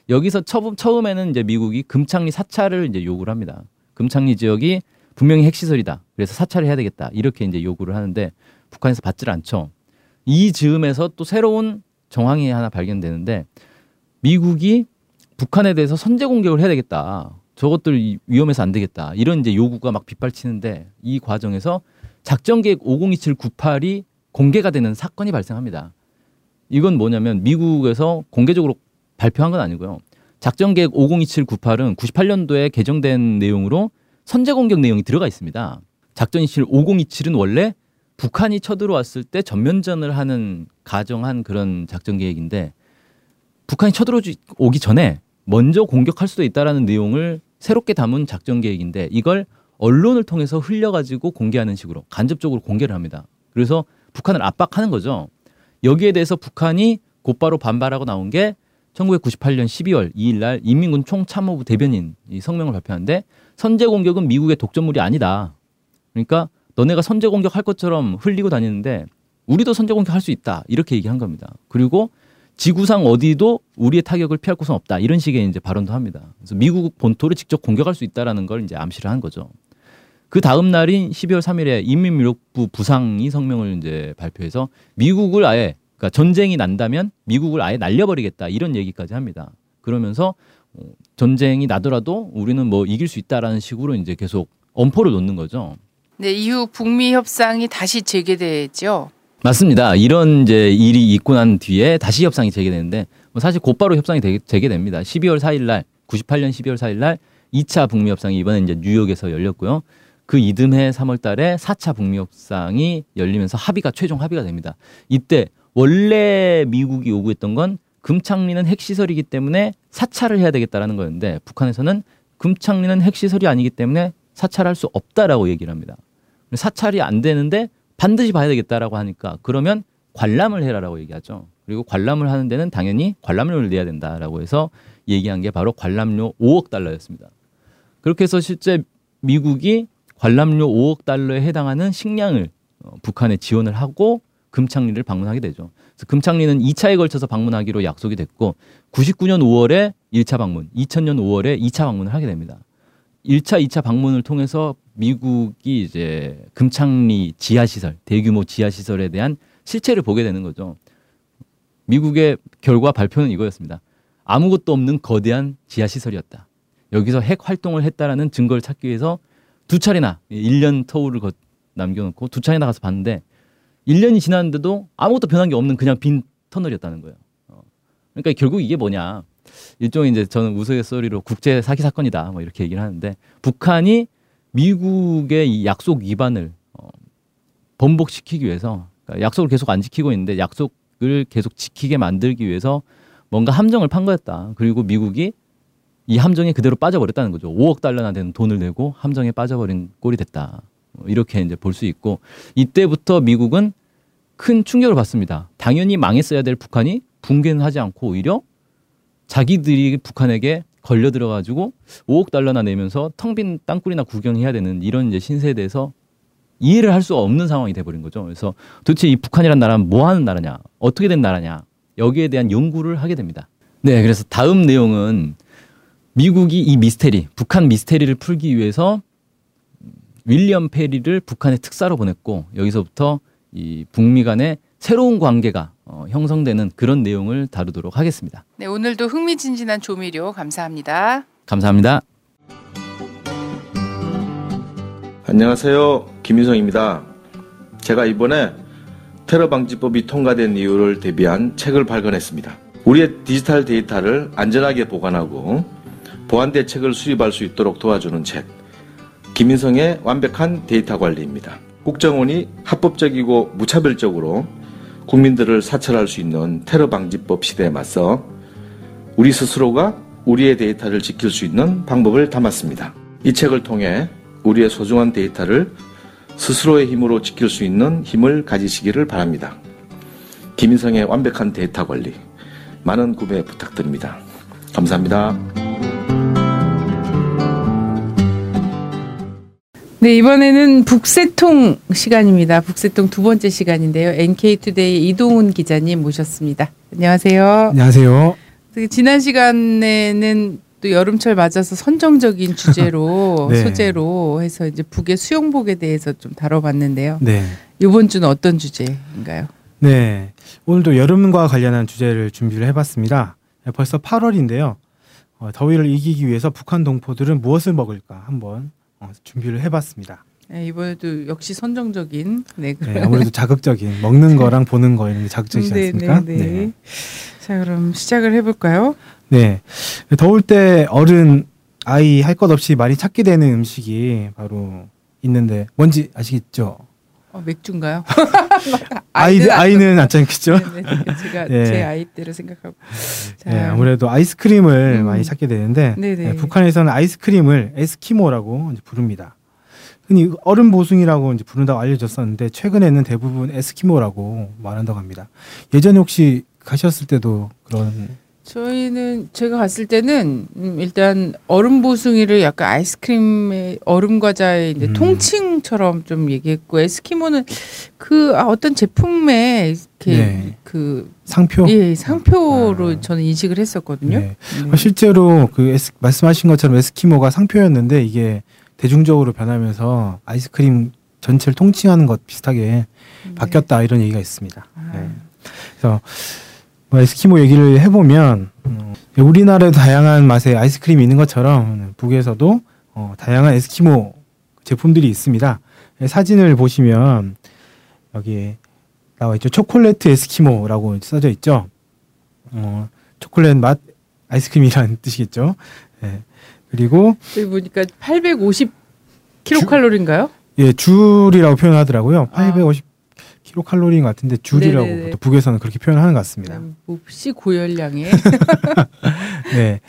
여기서 0.08 0.40
처음, 0.42 0.74
처음에는 0.76 1.30
이제 1.30 1.42
미국이 1.42 1.82
금창리 1.82 2.30
사찰을 2.30 2.86
이제 2.86 3.04
요구를 3.04 3.30
합니다. 3.30 3.62
금창리 3.94 4.36
지역이 4.36 4.80
분명히 5.14 5.44
핵시설이다. 5.44 6.02
그래서 6.16 6.34
사찰을 6.34 6.66
해야 6.66 6.76
되겠다. 6.76 7.10
이렇게 7.12 7.44
이제 7.44 7.62
요구를 7.62 7.94
하는데 7.94 8.32
북한에서 8.70 9.02
받질 9.02 9.30
않죠. 9.30 9.70
이 10.24 10.52
즈음에서 10.52 11.08
또 11.16 11.24
새로운 11.24 11.82
정황이 12.08 12.50
하나 12.50 12.68
발견되는데 12.68 13.46
미국이 14.20 14.86
북한에 15.36 15.74
대해서 15.74 15.96
선제 15.96 16.26
공격을 16.26 16.60
해야 16.60 16.68
되겠다. 16.68 17.34
저것들 17.54 18.18
위험해서 18.26 18.62
안 18.62 18.72
되겠다. 18.72 19.12
이런 19.14 19.40
이제 19.40 19.54
요구가 19.54 19.92
막 19.92 20.06
빗발치는데 20.06 20.90
이 21.02 21.18
과정에서 21.18 21.82
작전 22.22 22.62
계획 22.62 22.78
5027 22.82 23.34
98이 23.34 24.04
공개가 24.30 24.70
되는 24.70 24.94
사건이 24.94 25.32
발생합니다. 25.32 25.92
이건 26.72 26.96
뭐냐면 26.96 27.42
미국에서 27.42 28.24
공개적으로 28.30 28.76
발표한 29.18 29.52
건 29.52 29.60
아니고요. 29.60 29.98
작전 30.40 30.72
계획 30.72 30.90
5027 30.94 31.44
98은 31.44 31.96
98년도에 31.96 32.72
개정된 32.72 33.38
내용으로 33.38 33.90
선제 34.24 34.54
공격 34.54 34.80
내용이 34.80 35.02
들어가 35.02 35.28
있습니다. 35.28 35.80
작전 36.14 36.42
27 36.42 36.64
5027은 36.64 37.38
원래 37.38 37.74
북한이 38.16 38.60
쳐들어왔을 38.60 39.22
때 39.22 39.42
전면전을 39.42 40.16
하는 40.16 40.66
가정한 40.82 41.42
그런 41.42 41.86
작전 41.86 42.16
계획인데 42.16 42.72
북한이 43.66 43.92
쳐들어오기 43.92 44.78
전에 44.80 45.20
먼저 45.44 45.84
공격할 45.84 46.26
수도 46.26 46.42
있다라는 46.42 46.86
내용을 46.86 47.42
새롭게 47.58 47.92
담은 47.92 48.26
작전 48.26 48.62
계획인데 48.62 49.08
이걸 49.12 49.44
언론을 49.76 50.24
통해서 50.24 50.58
흘려가지고 50.58 51.32
공개하는 51.32 51.76
식으로 51.76 52.04
간접적으로 52.08 52.62
공개를 52.62 52.94
합니다. 52.94 53.26
그래서 53.50 53.84
북한을 54.14 54.42
압박하는 54.42 54.90
거죠. 54.90 55.28
여기에 55.84 56.12
대해서 56.12 56.36
북한이 56.36 56.98
곧바로 57.22 57.58
반발하고 57.58 58.04
나온 58.04 58.30
게 58.30 58.56
1998년 58.94 59.64
12월 59.64 60.14
2일 60.14 60.36
날 60.36 60.60
인민군 60.62 61.04
총참모부 61.04 61.64
대변인 61.64 62.14
이 62.30 62.40
성명을 62.40 62.72
발표하는데 62.72 63.24
선제 63.56 63.86
공격은 63.86 64.28
미국의 64.28 64.56
독점물이 64.56 65.00
아니다. 65.00 65.54
그러니까 66.12 66.48
너네가 66.74 67.02
선제 67.02 67.28
공격할 67.28 67.62
것처럼 67.62 68.16
흘리고 68.16 68.50
다니는데 68.50 69.06
우리도 69.46 69.72
선제 69.72 69.94
공격할 69.94 70.20
수 70.20 70.30
있다. 70.30 70.64
이렇게 70.68 70.94
얘기한 70.96 71.18
겁니다. 71.18 71.52
그리고 71.68 72.10
지구상 72.56 73.06
어디도 73.06 73.60
우리의 73.76 74.02
타격을 74.02 74.38
피할 74.38 74.56
곳은 74.56 74.74
없다. 74.74 74.98
이런 74.98 75.18
식의 75.18 75.48
이제 75.48 75.58
발언도 75.58 75.92
합니다. 75.92 76.34
그래서 76.38 76.54
미국 76.54 76.96
본토를 76.98 77.34
직접 77.34 77.62
공격할 77.62 77.94
수 77.94 78.04
있다라는 78.04 78.46
걸 78.46 78.62
이제 78.62 78.76
암시를 78.76 79.10
한 79.10 79.20
거죠. 79.20 79.50
그 80.32 80.40
다음 80.40 80.70
날인 80.70 81.10
12월 81.10 81.42
3일에 81.42 81.82
인민무력부 81.84 82.68
부상이 82.68 83.28
성명을 83.28 83.76
이제 83.76 84.14
발표해서 84.16 84.70
미국을 84.94 85.44
아예 85.44 85.74
그러니까 85.98 86.08
전쟁이 86.08 86.56
난다면 86.56 87.10
미국을 87.24 87.60
아예 87.60 87.76
날려버리겠다 87.76 88.48
이런 88.48 88.74
얘기까지 88.74 89.12
합니다. 89.12 89.52
그러면서 89.82 90.34
어, 90.72 90.84
전쟁이 91.16 91.66
나더라도 91.66 92.30
우리는 92.32 92.66
뭐 92.66 92.86
이길 92.86 93.08
수 93.08 93.18
있다라는 93.18 93.60
식으로 93.60 93.94
이제 93.94 94.14
계속 94.14 94.48
엄포를 94.72 95.12
놓는 95.12 95.36
거죠. 95.36 95.76
네, 96.16 96.32
이후 96.32 96.66
북미 96.66 97.12
협상이 97.12 97.68
다시 97.68 98.00
재개되죠. 98.00 99.10
맞습니다. 99.44 99.96
이런 99.96 100.44
이제 100.44 100.70
일이 100.70 101.12
있고 101.12 101.34
난 101.34 101.58
뒤에 101.58 101.98
다시 101.98 102.24
협상이 102.24 102.50
재개되는데 102.50 103.06
뭐 103.32 103.40
사실 103.40 103.60
곧바로 103.60 103.96
협상이 103.96 104.22
재개됩니다. 104.46 105.00
12월 105.00 105.38
4일 105.38 105.64
날 105.64 105.84
98년 106.06 106.48
12월 106.48 106.78
4일 106.78 106.96
날 106.96 107.18
2차 107.52 107.86
북미 107.90 108.10
협상이 108.10 108.38
이번에 108.38 108.60
이제 108.60 108.74
뉴욕에서 108.80 109.30
열렸고요. 109.30 109.82
그 110.32 110.38
이듬해 110.38 110.92
3월 110.92 111.20
달에 111.20 111.56
4차 111.56 111.94
북미 111.94 112.16
협상이 112.16 113.04
열리면서 113.18 113.58
합의가 113.58 113.90
최종 113.90 114.22
합의가 114.22 114.44
됩니다. 114.44 114.76
이때 115.10 115.44
원래 115.74 116.64
미국이 116.68 117.10
요구했던 117.10 117.54
건 117.54 117.76
금창리는 118.00 118.64
핵시설이기 118.64 119.24
때문에 119.24 119.74
사찰을 119.90 120.38
해야 120.38 120.50
되겠다라는 120.50 120.96
거였는데 120.96 121.40
북한에서는 121.44 122.02
금창리는 122.38 123.02
핵시설이 123.02 123.46
아니기 123.46 123.68
때문에 123.68 124.14
사찰할 124.32 124.74
수 124.74 124.88
없다라고 124.94 125.50
얘기를 125.50 125.70
합니다. 125.70 125.98
사찰이 126.54 127.02
안 127.02 127.20
되는데 127.20 127.68
반드시 127.98 128.32
봐야 128.32 128.48
되겠다라고 128.48 128.96
하니까 128.96 129.36
그러면 129.42 129.84
관람을 130.14 130.62
해라라고 130.62 130.98
얘기하죠. 131.00 131.46
그리고 131.66 131.82
관람을 131.82 132.30
하는 132.30 132.48
데는 132.48 132.70
당연히 132.70 133.16
관람료를 133.20 133.68
내야 133.68 133.84
된다라고 133.84 134.40
해서 134.40 134.70
얘기한 135.08 135.42
게 135.42 135.50
바로 135.50 135.74
관람료 135.74 136.32
5억 136.40 136.70
달러였습니다. 136.70 137.28
그렇게 138.00 138.22
해서 138.22 138.40
실제 138.40 138.82
미국이 139.20 139.88
관람료 140.22 140.68
5억 140.68 141.04
달러에 141.04 141.42
해당하는 141.42 141.90
식량을 141.90 142.48
어, 142.84 142.92
북한에 143.02 143.36
지원을 143.36 143.72
하고 143.72 144.22
금창리를 144.50 145.02
방문하게 145.02 145.40
되죠. 145.40 145.72
그래서 145.96 146.06
금창리는 146.06 146.60
2차에 146.60 146.96
걸쳐서 146.96 147.26
방문하기로 147.26 147.82
약속이 147.82 148.14
됐고 148.14 148.54
99년 148.92 149.40
5월에 149.40 149.94
1차 150.12 150.38
방문, 150.38 150.70
2000년 150.76 151.18
5월에 151.18 151.60
2차 151.60 151.86
방문을 151.86 152.14
하게 152.14 152.26
됩니다. 152.26 152.60
1차, 153.26 153.66
2차 153.66 153.82
방문을 153.82 154.22
통해서 154.22 154.76
미국이 154.92 155.82
이제 155.82 156.40
금창리 156.54 157.32
지하 157.36 157.66
시설, 157.66 157.96
대규모 158.04 158.44
지하 158.44 158.70
시설에 158.70 159.08
대한 159.08 159.36
실체를 159.64 160.04
보게 160.04 160.22
되는 160.22 160.44
거죠. 160.44 160.76
미국의 161.86 162.36
결과 162.60 162.92
발표는 162.92 163.32
이거였습니다. 163.32 163.80
아무것도 164.22 164.72
없는 164.72 165.02
거대한 165.02 165.56
지하 165.66 165.88
시설이었다. 165.88 166.46
여기서 166.92 167.18
핵 167.18 167.48
활동을 167.48 167.82
했다라는 167.82 168.30
증거를 168.30 168.60
찾기 168.62 168.86
위해서 168.86 169.18
두 169.72 169.78
차례나 169.78 170.20
1년 170.30 170.86
터울을 170.86 171.18
거- 171.18 171.32
남겨놓고 171.72 172.28
두 172.28 172.42
차례나 172.42 172.66
가서 172.66 172.78
봤는데 172.80 173.22
1년이 173.88 174.20
지났는데도 174.20 174.86
아무것도 174.98 175.28
변한 175.28 175.48
게 175.48 175.54
없는 175.54 175.78
그냥 175.78 175.98
빈 175.98 176.22
터널이었다는 176.50 177.00
거예요. 177.00 177.16
어. 177.48 177.62
그러니까 178.12 178.34
결국 178.38 178.60
이게 178.60 178.76
뭐냐. 178.76 179.22
일종의 179.78 180.10
이제 180.10 180.26
저는 180.26 180.54
우스갯소리로 180.58 181.22
국제 181.22 181.62
사기 181.62 181.80
사건이다. 181.80 182.32
뭐 182.32 182.42
이렇게 182.42 182.64
얘기를 182.64 182.82
하는데 182.82 183.16
북한이 183.40 184.08
미국의 184.50 185.50
이 185.50 185.64
약속 185.64 186.00
위반을 186.02 186.52
어, 186.74 186.88
번복시키기 187.78 188.44
위해서 188.44 188.88
그러니까 189.06 189.24
약속을 189.24 189.48
계속 189.48 189.70
안 189.70 189.80
지키고 189.80 190.12
있는데 190.12 190.36
약속을 190.36 191.24
계속 191.30 191.56
지키게 191.56 191.96
만들기 191.96 192.46
위해서 192.46 192.82
뭔가 193.30 193.52
함정을 193.52 193.88
판 193.88 194.04
거였다. 194.04 194.52
그리고 194.54 194.82
미국이 194.82 195.32
이 196.06 196.18
함정에 196.18 196.52
그대로 196.52 196.76
빠져버렸다는 196.76 197.30
거죠. 197.30 197.50
5억 197.52 197.80
달러나 197.80 198.12
되는 198.12 198.32
돈을 198.32 198.58
내고 198.58 198.94
함정에 198.98 199.30
빠져버린 199.32 199.90
꼴이 200.00 200.16
됐다. 200.16 200.62
어, 200.94 201.04
이렇게 201.06 201.40
이제 201.40 201.56
볼 201.56 201.72
수 201.72 201.86
있고 201.86 202.18
이때부터 202.54 203.20
미국은 203.20 203.72
큰 204.36 204.64
충격을 204.64 204.94
받습니다. 204.96 205.48
당연히 205.56 205.96
망했어야 205.96 206.42
될 206.42 206.56
북한이 206.56 207.00
붕괴는 207.22 207.62
하지 207.64 207.78
않고 207.78 208.08
오히려 208.08 208.42
자기들이 209.26 209.98
북한에게 209.98 210.64
걸려 210.82 211.10
들어가지고 211.12 211.72
5억 212.08 212.30
달러나 212.30 212.62
내면서 212.62 213.12
텅 213.16 213.34
빈 213.34 213.60
땅굴이나 213.64 214.02
구경해야 214.02 214.50
되는 214.52 214.82
이런 214.82 215.08
이제 215.08 215.18
신세에 215.20 215.54
대해서 215.54 215.92
이해를 216.58 216.92
할 216.92 217.02
수 217.02 217.16
없는 217.16 217.46
상황이 217.48 217.72
돼버린 217.72 218.02
거죠. 218.02 218.22
그래서 218.24 218.54
도대체 218.84 219.08
이 219.08 219.16
북한이란 219.16 219.58
나라는 219.58 219.88
뭐 219.88 220.08
하는 220.08 220.24
나라냐, 220.24 220.58
어떻게 220.78 221.08
된 221.08 221.20
나라냐 221.20 221.62
여기에 221.98 222.28
대한 222.28 222.50
연구를 222.50 222.96
하게 222.96 223.14
됩니다. 223.14 223.48
네, 223.80 224.02
그래서 224.02 224.24
다음 224.28 224.62
내용은 224.62 225.34
미국이 226.14 226.60
이 226.60 226.76
미스테리, 226.76 227.28
북한 227.34 227.68
미스테리를 227.68 228.14
풀기 228.16 228.56
위해서 228.58 229.00
윌리엄 230.26 230.68
페리를 230.68 231.20
북한의 231.20 231.58
특사로 231.58 231.96
보냈고 231.96 232.44
여기서부터 232.54 233.20
이 233.52 233.86
북미 233.90 234.22
간의 234.22 234.58
새로운 234.78 235.18
관계가 235.18 235.72
어, 235.84 236.04
형성되는 236.10 236.72
그런 236.76 237.02
내용을 237.02 237.46
다루도록 237.46 237.96
하겠습니다. 237.96 238.44
네, 238.56 238.66
오늘도 238.66 239.06
흥미진진한 239.06 239.80
조미료 239.80 240.32
감사합니다. 240.32 241.24
감사합니다. 241.46 242.02
안녕하세요. 245.26 246.06
김인성입니다. 246.22 247.04
제가 247.80 248.04
이번에 248.04 248.52
테러 249.26 249.48
방지법이 249.48 250.06
통과된 250.06 250.58
이후를 250.58 251.00
대비한 251.00 251.56
책을 251.56 251.86
발간했습니다. 251.86 252.54
우리의 252.84 253.24
디지털 253.24 253.64
데이터를 253.64 254.30
안전하게 254.36 254.88
보관하고 254.88 255.64
보안 256.32 256.50
대책을 256.50 256.94
수립할 256.94 257.30
수 257.30 257.44
있도록 257.44 257.78
도와주는 257.78 258.24
책. 258.24 258.46
김인성의 259.34 260.00
완벽한 260.02 260.66
데이터 260.66 260.98
관리입니다. 260.98 261.58
국정원이 261.84 262.48
합법적이고 262.64 263.50
무차별적으로 263.52 264.46
국민들을 265.06 265.60
사찰할 265.60 266.08
수 266.08 266.22
있는 266.22 266.62
테러 266.64 266.88
방지법 266.88 267.44
시대에 267.44 267.68
맞서 267.68 268.24
우리 269.16 269.30
스스로가 269.30 269.94
우리의 270.24 270.56
데이터를 270.56 271.00
지킬 271.00 271.30
수 271.30 271.44
있는 271.44 271.84
방법을 271.84 272.30
담았습니다. 272.30 272.94
이 273.24 273.34
책을 273.34 273.62
통해 273.62 274.08
우리의 274.42 274.70
소중한 274.70 275.12
데이터를 275.12 275.70
스스로의 276.36 276.86
힘으로 276.86 277.20
지킬 277.20 277.50
수 277.50 277.62
있는 277.62 278.04
힘을 278.04 278.46
가지시기를 278.46 279.06
바랍니다. 279.06 279.58
김인성의 280.56 281.04
완벽한 281.04 281.52
데이터 281.52 281.86
관리 281.86 282.14
많은 282.84 283.16
구매 283.16 283.44
부탁드립니다. 283.44 284.16
감사합니다. 284.72 285.61
네, 290.02 290.16
이번에는 290.16 290.84
북새통 290.84 291.76
시간입니다. 291.92 292.60
북새통 292.60 293.08
두 293.08 293.22
번째 293.22 293.48
시간인데요. 293.48 294.10
NK투데이 294.10 295.08
이동훈 295.08 295.52
기자님 295.52 296.02
모셨습니다. 296.02 296.72
안녕하세요. 296.92 297.68
안녕하세요. 297.70 298.36
그 298.74 298.88
지난 298.88 299.20
시간에는 299.20 300.60
또 300.80 300.90
여름철 300.90 301.36
맞아서 301.36 301.76
선정적인 301.76 302.56
주제로 302.56 303.46
네. 303.54 303.62
소재로 303.62 304.42
해서 304.42 304.66
이제 304.66 304.82
북의 304.82 305.16
수영복에 305.16 305.76
대해서 305.76 306.12
좀 306.12 306.32
다뤄봤는데요. 306.32 307.18
네. 307.20 307.44
이번 307.78 308.08
주는 308.08 308.26
어떤 308.26 308.58
주제인가요? 308.58 309.46
네. 309.78 310.32
오늘도 310.66 310.96
여름과 310.96 311.46
관련한 311.46 311.86
주제를 311.86 312.32
준비를 312.32 312.66
해봤습니다. 312.66 313.36
벌써 313.72 313.98
8월인데요. 313.98 314.74
어, 315.38 315.50
더위를 315.54 315.86
이기기 315.86 316.26
위해서 316.26 316.50
북한 316.50 316.82
동포들은 316.82 317.40
무엇을 317.40 317.72
먹을까 317.72 318.24
한번 318.26 318.72
어, 318.72 318.81
준비를 319.24 319.60
해봤습니다. 319.62 320.24
네, 320.48 320.66
이번에도 320.66 321.26
역시 321.28 321.54
선정적인 321.54 322.44
네, 322.56 322.74
네, 322.78 323.00
아무래도 323.00 323.30
자극적인 323.30 324.02
먹는 324.02 324.36
거랑 324.36 324.64
보는 324.66 324.96
거 324.96 325.08
이런 325.08 325.22
게 325.22 325.28
자극적이지 325.28 325.72
네, 325.72 325.86
않습니까? 325.86 326.20
네, 326.20 326.36
네. 326.36 326.72
자, 327.40 327.58
그럼 327.58 327.92
시작을 327.94 328.34
해볼까요? 328.34 328.94
네. 329.28 329.60
더울 330.18 330.42
때 330.42 330.86
어른 330.90 331.46
아이 331.84 332.20
할 332.20 332.34
것 332.34 332.50
없이 332.50 332.74
많이 332.76 332.96
찾게 332.96 333.22
되는 333.22 333.52
음식이 333.52 334.30
바로 334.36 334.88
있는데 335.22 335.66
뭔지 335.74 336.10
아시겠죠? 336.14 336.78
어, 337.32 337.42
맥주인가요? 337.44 338.04
아이 339.12 339.48
아이는 339.48 339.98
안 339.98 340.08
찾겠죠? 340.08 340.58
네, 340.58 340.82
네, 340.82 341.16
제가 341.22 341.44
네. 341.46 341.66
제 341.66 341.82
아이 341.82 342.04
때를 342.04 342.34
생각하고. 342.34 342.74
자, 343.38 343.50
네, 343.50 343.60
아무래도 343.60 344.10
아이스크림을 344.10 344.98
음. 345.00 345.06
많이 345.06 345.24
찾게 345.24 345.46
되는데 345.46 345.94
네네. 345.96 346.22
네, 346.22 346.36
북한에서는 346.36 346.92
아이스크림을 346.92 347.72
에스키모라고 347.76 348.72
부릅니다. 348.84 349.36
흔히 350.06 350.30
얼음 350.44 350.70
보숭이라고 350.70 351.32
이제 351.32 351.44
부른다고 351.44 351.80
알려졌었는데 351.80 352.50
최근에는 352.50 353.02
대부분 353.04 353.50
에스키모라고 353.50 354.52
말한다고 354.58 354.98
합니다. 354.98 355.28
예전에 355.72 355.98
혹시 355.98 356.44
가셨을 356.58 357.06
때도 357.06 357.50
그런 357.64 358.16
저희는 358.52 359.30
제가 359.32 359.56
갔을 359.56 359.86
때는 359.86 360.46
음, 360.56 360.76
일단 360.78 361.32
얼음 361.46 361.80
보숭이를 361.80 362.42
약간 362.42 362.68
아이스크림의 362.68 363.78
얼음 363.86 364.20
과자의 364.20 364.72
이제 364.72 364.88
음. 364.88 364.92
통칭처럼 364.92 366.04
좀 366.04 366.30
얘기했고 366.30 366.80
에스키모는 366.80 367.46
그 367.96 368.36
아, 368.36 368.46
어떤 368.46 368.74
제품에 368.74 369.70
이렇게 369.74 370.16
네. 370.18 370.56
그 370.64 371.10
상표? 371.24 371.66
예, 371.70 371.94
상표로 371.94 372.90
아. 372.90 373.00
저는 373.00 373.22
인식을 373.22 373.58
했었거든요. 373.58 374.18
네. 374.18 374.36
네. 374.70 374.76
실제로 374.76 375.48
그 375.54 375.68
에스, 375.68 375.92
말씀하신 376.00 376.50
것처럼 376.50 376.76
에스키모가 376.76 377.30
상표였는데 377.30 378.04
이게 378.04 378.42
대중적으로 378.76 379.32
변하면서 379.32 380.20
아이스크림 380.26 380.92
전체를 381.22 381.54
통칭하는 381.54 382.04
것 382.04 382.26
비슷하게 382.26 382.84
바뀌었다 383.34 383.82
이런 383.82 384.02
얘기가 384.02 384.18
있습니다. 384.18 384.66
아. 384.74 384.90
네. 384.92 385.08
그래서 385.78 385.88
뭐 385.88 386.00
에스키모 387.00 387.40
얘기를 387.40 387.80
해보면 387.80 388.50
음, 388.66 388.94
우리나라에도 389.16 389.76
다양한 389.78 390.26
맛의 390.26 390.56
아이스크림이 390.56 391.02
있는 391.02 391.16
것처럼 391.16 391.94
북에서도 391.96 392.60
어, 392.94 393.14
다양한 393.18 393.54
에스키모 393.54 394.14
제품들이 394.64 395.08
있습니다. 395.08 395.60
예, 396.00 396.06
사진을 396.06 396.56
보시면 396.56 397.36
여기 398.14 398.56
나와 399.18 399.34
있죠. 399.36 399.48
초콜릿 399.48 400.04
에스키모라고 400.04 400.98
써져 401.02 401.28
있죠. 401.30 401.66
어, 402.50 402.88
초콜릿 403.20 403.56
맛 403.56 403.80
아이스크림이라는 404.28 404.98
뜻이겠죠. 405.02 405.54
예. 406.04 406.22
그리고 406.70 407.16
저기 407.34 407.46
보니까 407.46 407.84
850 408.00 408.70
킬로칼로리인가요? 409.44 410.30
예, 410.58 410.72
줄이라고 410.72 411.56
표현하더라고요. 411.56 412.28
아. 412.32 412.42
850 412.52 412.84
킬로칼로리인 413.52 414.02
것 414.02 414.08
같은데 414.08 414.36
줄이라고 414.38 414.86
네네네. 414.86 415.02
보통 415.04 415.18
북에서는 415.20 415.58
그렇게 415.58 415.78
표현하는 415.78 416.14
것 416.14 416.20
같습니다. 416.20 416.60
몹시 416.86 417.32
고열량의 417.32 418.10
네. 419.54 419.80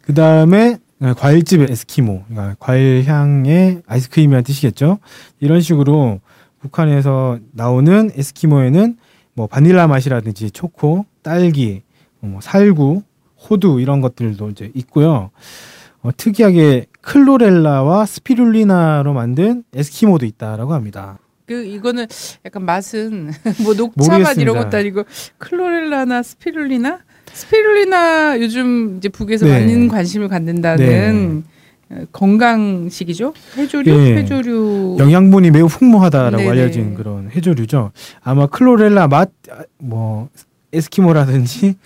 그 0.00 0.14
다음에 0.14 0.78
과일집 1.16 1.62
에스키모, 1.62 2.24
그러니까 2.28 2.56
과일 2.58 3.04
향의 3.04 3.82
아이스크림이라는 3.86 4.44
뜻이겠죠. 4.44 4.98
이런 5.40 5.60
식으로 5.60 6.20
북한에서 6.60 7.38
나오는 7.52 8.10
에스키모에는 8.14 8.96
뭐 9.34 9.46
바닐라 9.46 9.86
맛이라든지 9.86 10.50
초코, 10.50 11.06
딸기, 11.22 11.82
뭐 12.20 12.40
살구, 12.40 13.02
호두 13.48 13.80
이런 13.80 14.00
것들도 14.00 14.50
이제 14.50 14.70
있고요. 14.74 15.30
어, 16.02 16.10
특이하게 16.16 16.86
클로렐라와 17.00 18.06
스피룰리나로 18.06 19.12
만든 19.12 19.64
에스키모도 19.74 20.26
있다라고 20.26 20.74
합니다. 20.74 21.18
그 21.46 21.64
이거는 21.64 22.06
약간 22.44 22.64
맛은 22.64 23.32
뭐 23.64 23.74
녹차 23.74 24.18
맛 24.18 24.38
이런. 24.38 24.56
것도 24.56 24.76
아니고 24.76 25.04
클로렐라나 25.38 26.22
스피룰리나 26.22 27.00
스피룰리나 27.32 28.40
요즘 28.40 28.96
이제 28.98 29.08
북에서 29.08 29.46
네. 29.46 29.60
많은 29.60 29.88
관심을 29.88 30.28
갖는다는 30.28 31.44
어, 31.90 32.04
건강식이죠. 32.12 33.34
해조류, 33.56 33.90
예. 33.90 34.16
해조류. 34.18 34.96
영양분이 34.98 35.50
매우 35.50 35.68
풍부하다라고 35.68 36.36
네네. 36.36 36.48
알려진 36.50 36.94
그런 36.94 37.30
해조류죠. 37.30 37.92
아마 38.22 38.46
클로렐라 38.46 39.08
맛 39.08 39.30
뭐 39.78 40.28
에스키모라든지 40.72 41.76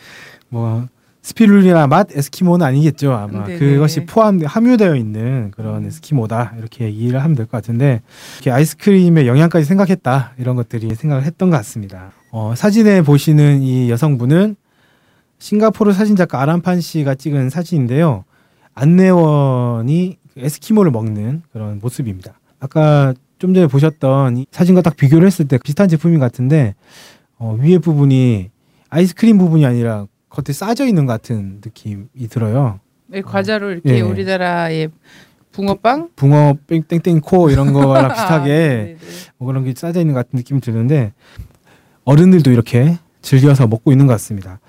뭐 0.49 0.87
스피룰리나 1.27 1.89
맛 1.89 2.17
에스키모는 2.17 2.65
아니겠죠. 2.65 3.13
아마 3.13 3.47
네네. 3.47 3.59
그것이 3.59 4.07
포함 4.07 4.41
함유되어 4.45 4.95
있는 4.95 5.51
그런 5.51 5.85
에스키모다 5.85 6.55
이렇게 6.57 6.89
이해를 6.89 7.21
하면 7.25 7.35
될 7.35 7.47
것 7.47 7.51
같은데 7.51 8.01
이렇게 8.37 8.53
아이스크림의 8.53 9.27
영양까지 9.27 9.65
생각했다 9.67 10.35
이런 10.39 10.55
것들이 10.55 10.95
생각을 10.95 11.25
했던 11.25 11.51
것 11.51 11.57
같습니다. 11.57 12.13
어, 12.31 12.55
사진에 12.57 13.03
보시는 13.03 13.61
이 13.63 13.91
여성분은 13.91 14.55
싱가포르 15.41 15.93
사진작가 15.95 16.41
아란판 16.41 16.81
씨가 16.81 17.17
찍은 17.17 17.51
사진인데요. 17.51 18.23
안내원이 18.75 20.19
그 20.33 20.41
에스키모를 20.41 20.93
먹는 20.93 21.43
그런 21.53 21.81
모습입니다. 21.81 22.39
아까 22.61 23.15
좀 23.41 23.53
전에 23.53 23.67
보셨던 23.67 24.37
이 24.37 24.47
사진과 24.53 24.81
딱 24.83 24.97
비교를 24.97 25.27
했을 25.27 25.49
때 25.49 25.59
비슷한 25.59 25.89
제품인 25.89 26.21
것 26.21 26.25
같은데 26.27 26.77
어, 27.37 27.59
위에 27.61 27.79
부분이 27.79 28.51
아이스크림 28.91 29.39
부분이 29.39 29.67
아니라 29.67 30.07
겉에 30.37 30.53
싸져 30.53 30.85
있는 30.87 31.07
것 31.07 31.15
같은 31.15 31.61
느낌이 31.65 32.29
들어요. 32.29 32.79
네, 33.07 33.23
과자로 33.23 33.71
이렇게 33.71 33.97
예. 33.97 34.01
우리나라의 34.03 34.91
붕어빵 35.53 36.11
붕어 36.15 36.55
뺑- 36.67 36.83
땡땡 36.83 37.23
코 37.23 37.49
이런 37.49 37.73
거랑 37.73 38.09
비슷하게 38.13 38.49
네네. 38.51 38.97
뭐 39.39 39.47
그런 39.47 39.65
게 39.65 39.73
싸져 39.75 40.01
있는 40.01 40.13
것 40.13 40.21
같은 40.21 40.37
느낌이 40.37 40.61
드는데 40.61 41.15
어른들도 42.05 42.51
이렇게 42.51 42.99
즐겨서 43.23 43.67
먹고 43.67 43.93
있는 43.93 44.07
것 44.07 44.13
같습니다. 44.15 44.61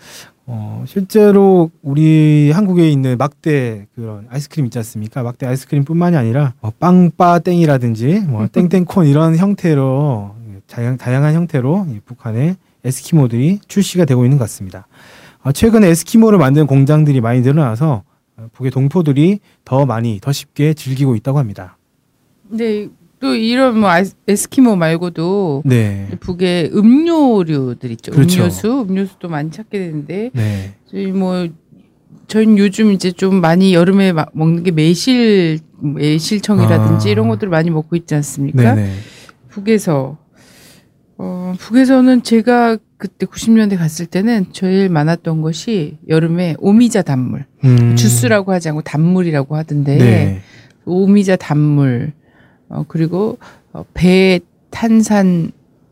어, 0.45 0.85
실제로 0.87 1.69
우리 1.81 2.51
한국에 2.51 2.89
있는 2.89 3.17
막대 3.17 3.87
그런 3.95 4.27
아이스크림 4.29 4.65
있지 4.67 4.77
않습니까? 4.79 5.21
막대 5.21 5.45
아이스크림뿐만이 5.45 6.15
아니라 6.15 6.53
뭐 6.61 6.71
빵빠땡이라든지 6.79 8.21
뭐 8.21 8.47
땡땡콘 8.53 9.07
이런 9.07 9.35
형태로 9.35 10.33
다양, 10.67 10.95
다양한 10.97 11.33
형태로 11.33 11.87
이 11.89 11.99
북한의 12.05 12.55
에스키모들이 12.85 13.59
출시가 13.67 14.05
되고 14.05 14.23
있는 14.23 14.37
것 14.37 14.45
같습니다. 14.45 14.87
어, 15.47 15.51
최근에 15.53 15.87
에스키모를 15.87 16.37
만드는 16.39 16.67
공장들이 16.67 17.21
많이 17.21 17.39
늘어나서 17.39 18.03
어, 18.35 18.47
북의 18.51 18.69
동포들이 18.69 19.39
더 19.63 19.85
많이 19.85 20.19
더 20.21 20.33
쉽게 20.33 20.73
즐기고 20.73 21.15
있다고 21.15 21.39
합니다. 21.39 21.77
네, 22.49 22.89
또 23.21 23.33
이런 23.33 23.79
뭐 23.79 23.89
에스키모 24.27 24.75
말고도 24.75 25.63
네. 25.65 26.09
북에 26.19 26.69
음료류들 26.73 27.91
있죠. 27.91 28.11
그렇죠. 28.11 28.41
음료수, 28.41 28.85
음료수도 28.89 29.29
많이 29.29 29.49
찾게 29.49 29.79
되는데 29.79 30.31
네. 30.33 30.73
저희 30.91 31.07
뭐 31.07 31.47
저희는 32.27 32.57
요즘 32.57 32.91
이제 32.91 33.13
좀 33.13 33.39
많이 33.39 33.73
여름에 33.73 34.11
마- 34.11 34.25
먹는 34.33 34.63
게 34.63 34.71
매실 34.71 35.59
매실청이라든지 35.79 37.07
아. 37.07 37.11
이런 37.11 37.29
것들을 37.29 37.49
많이 37.49 37.69
먹고 37.69 37.95
있지 37.95 38.15
않습니까? 38.15 38.75
네네. 38.75 38.91
북에서 39.47 40.17
어 41.19 41.55
북에서는 41.57 42.23
제가 42.23 42.77
그때 42.97 43.25
90년대 43.25 43.77
갔을 43.77 44.05
때는 44.05 44.47
제일 44.51 44.89
많았던 44.89 45.41
것이 45.41 45.97
여름에 46.07 46.55
오미자 46.59 47.01
단물 47.03 47.45
음. 47.63 47.95
주스라고 47.95 48.51
하지 48.51 48.69
않고 48.69 48.81
단물이라고 48.83 49.55
하던데 49.55 49.97
네. 49.97 50.41
오미자 50.85 51.35
단물 51.37 52.13
어 52.69 52.85
그리고 52.87 53.37
어, 53.73 53.83
배 53.93 54.39
탄산 54.69 55.51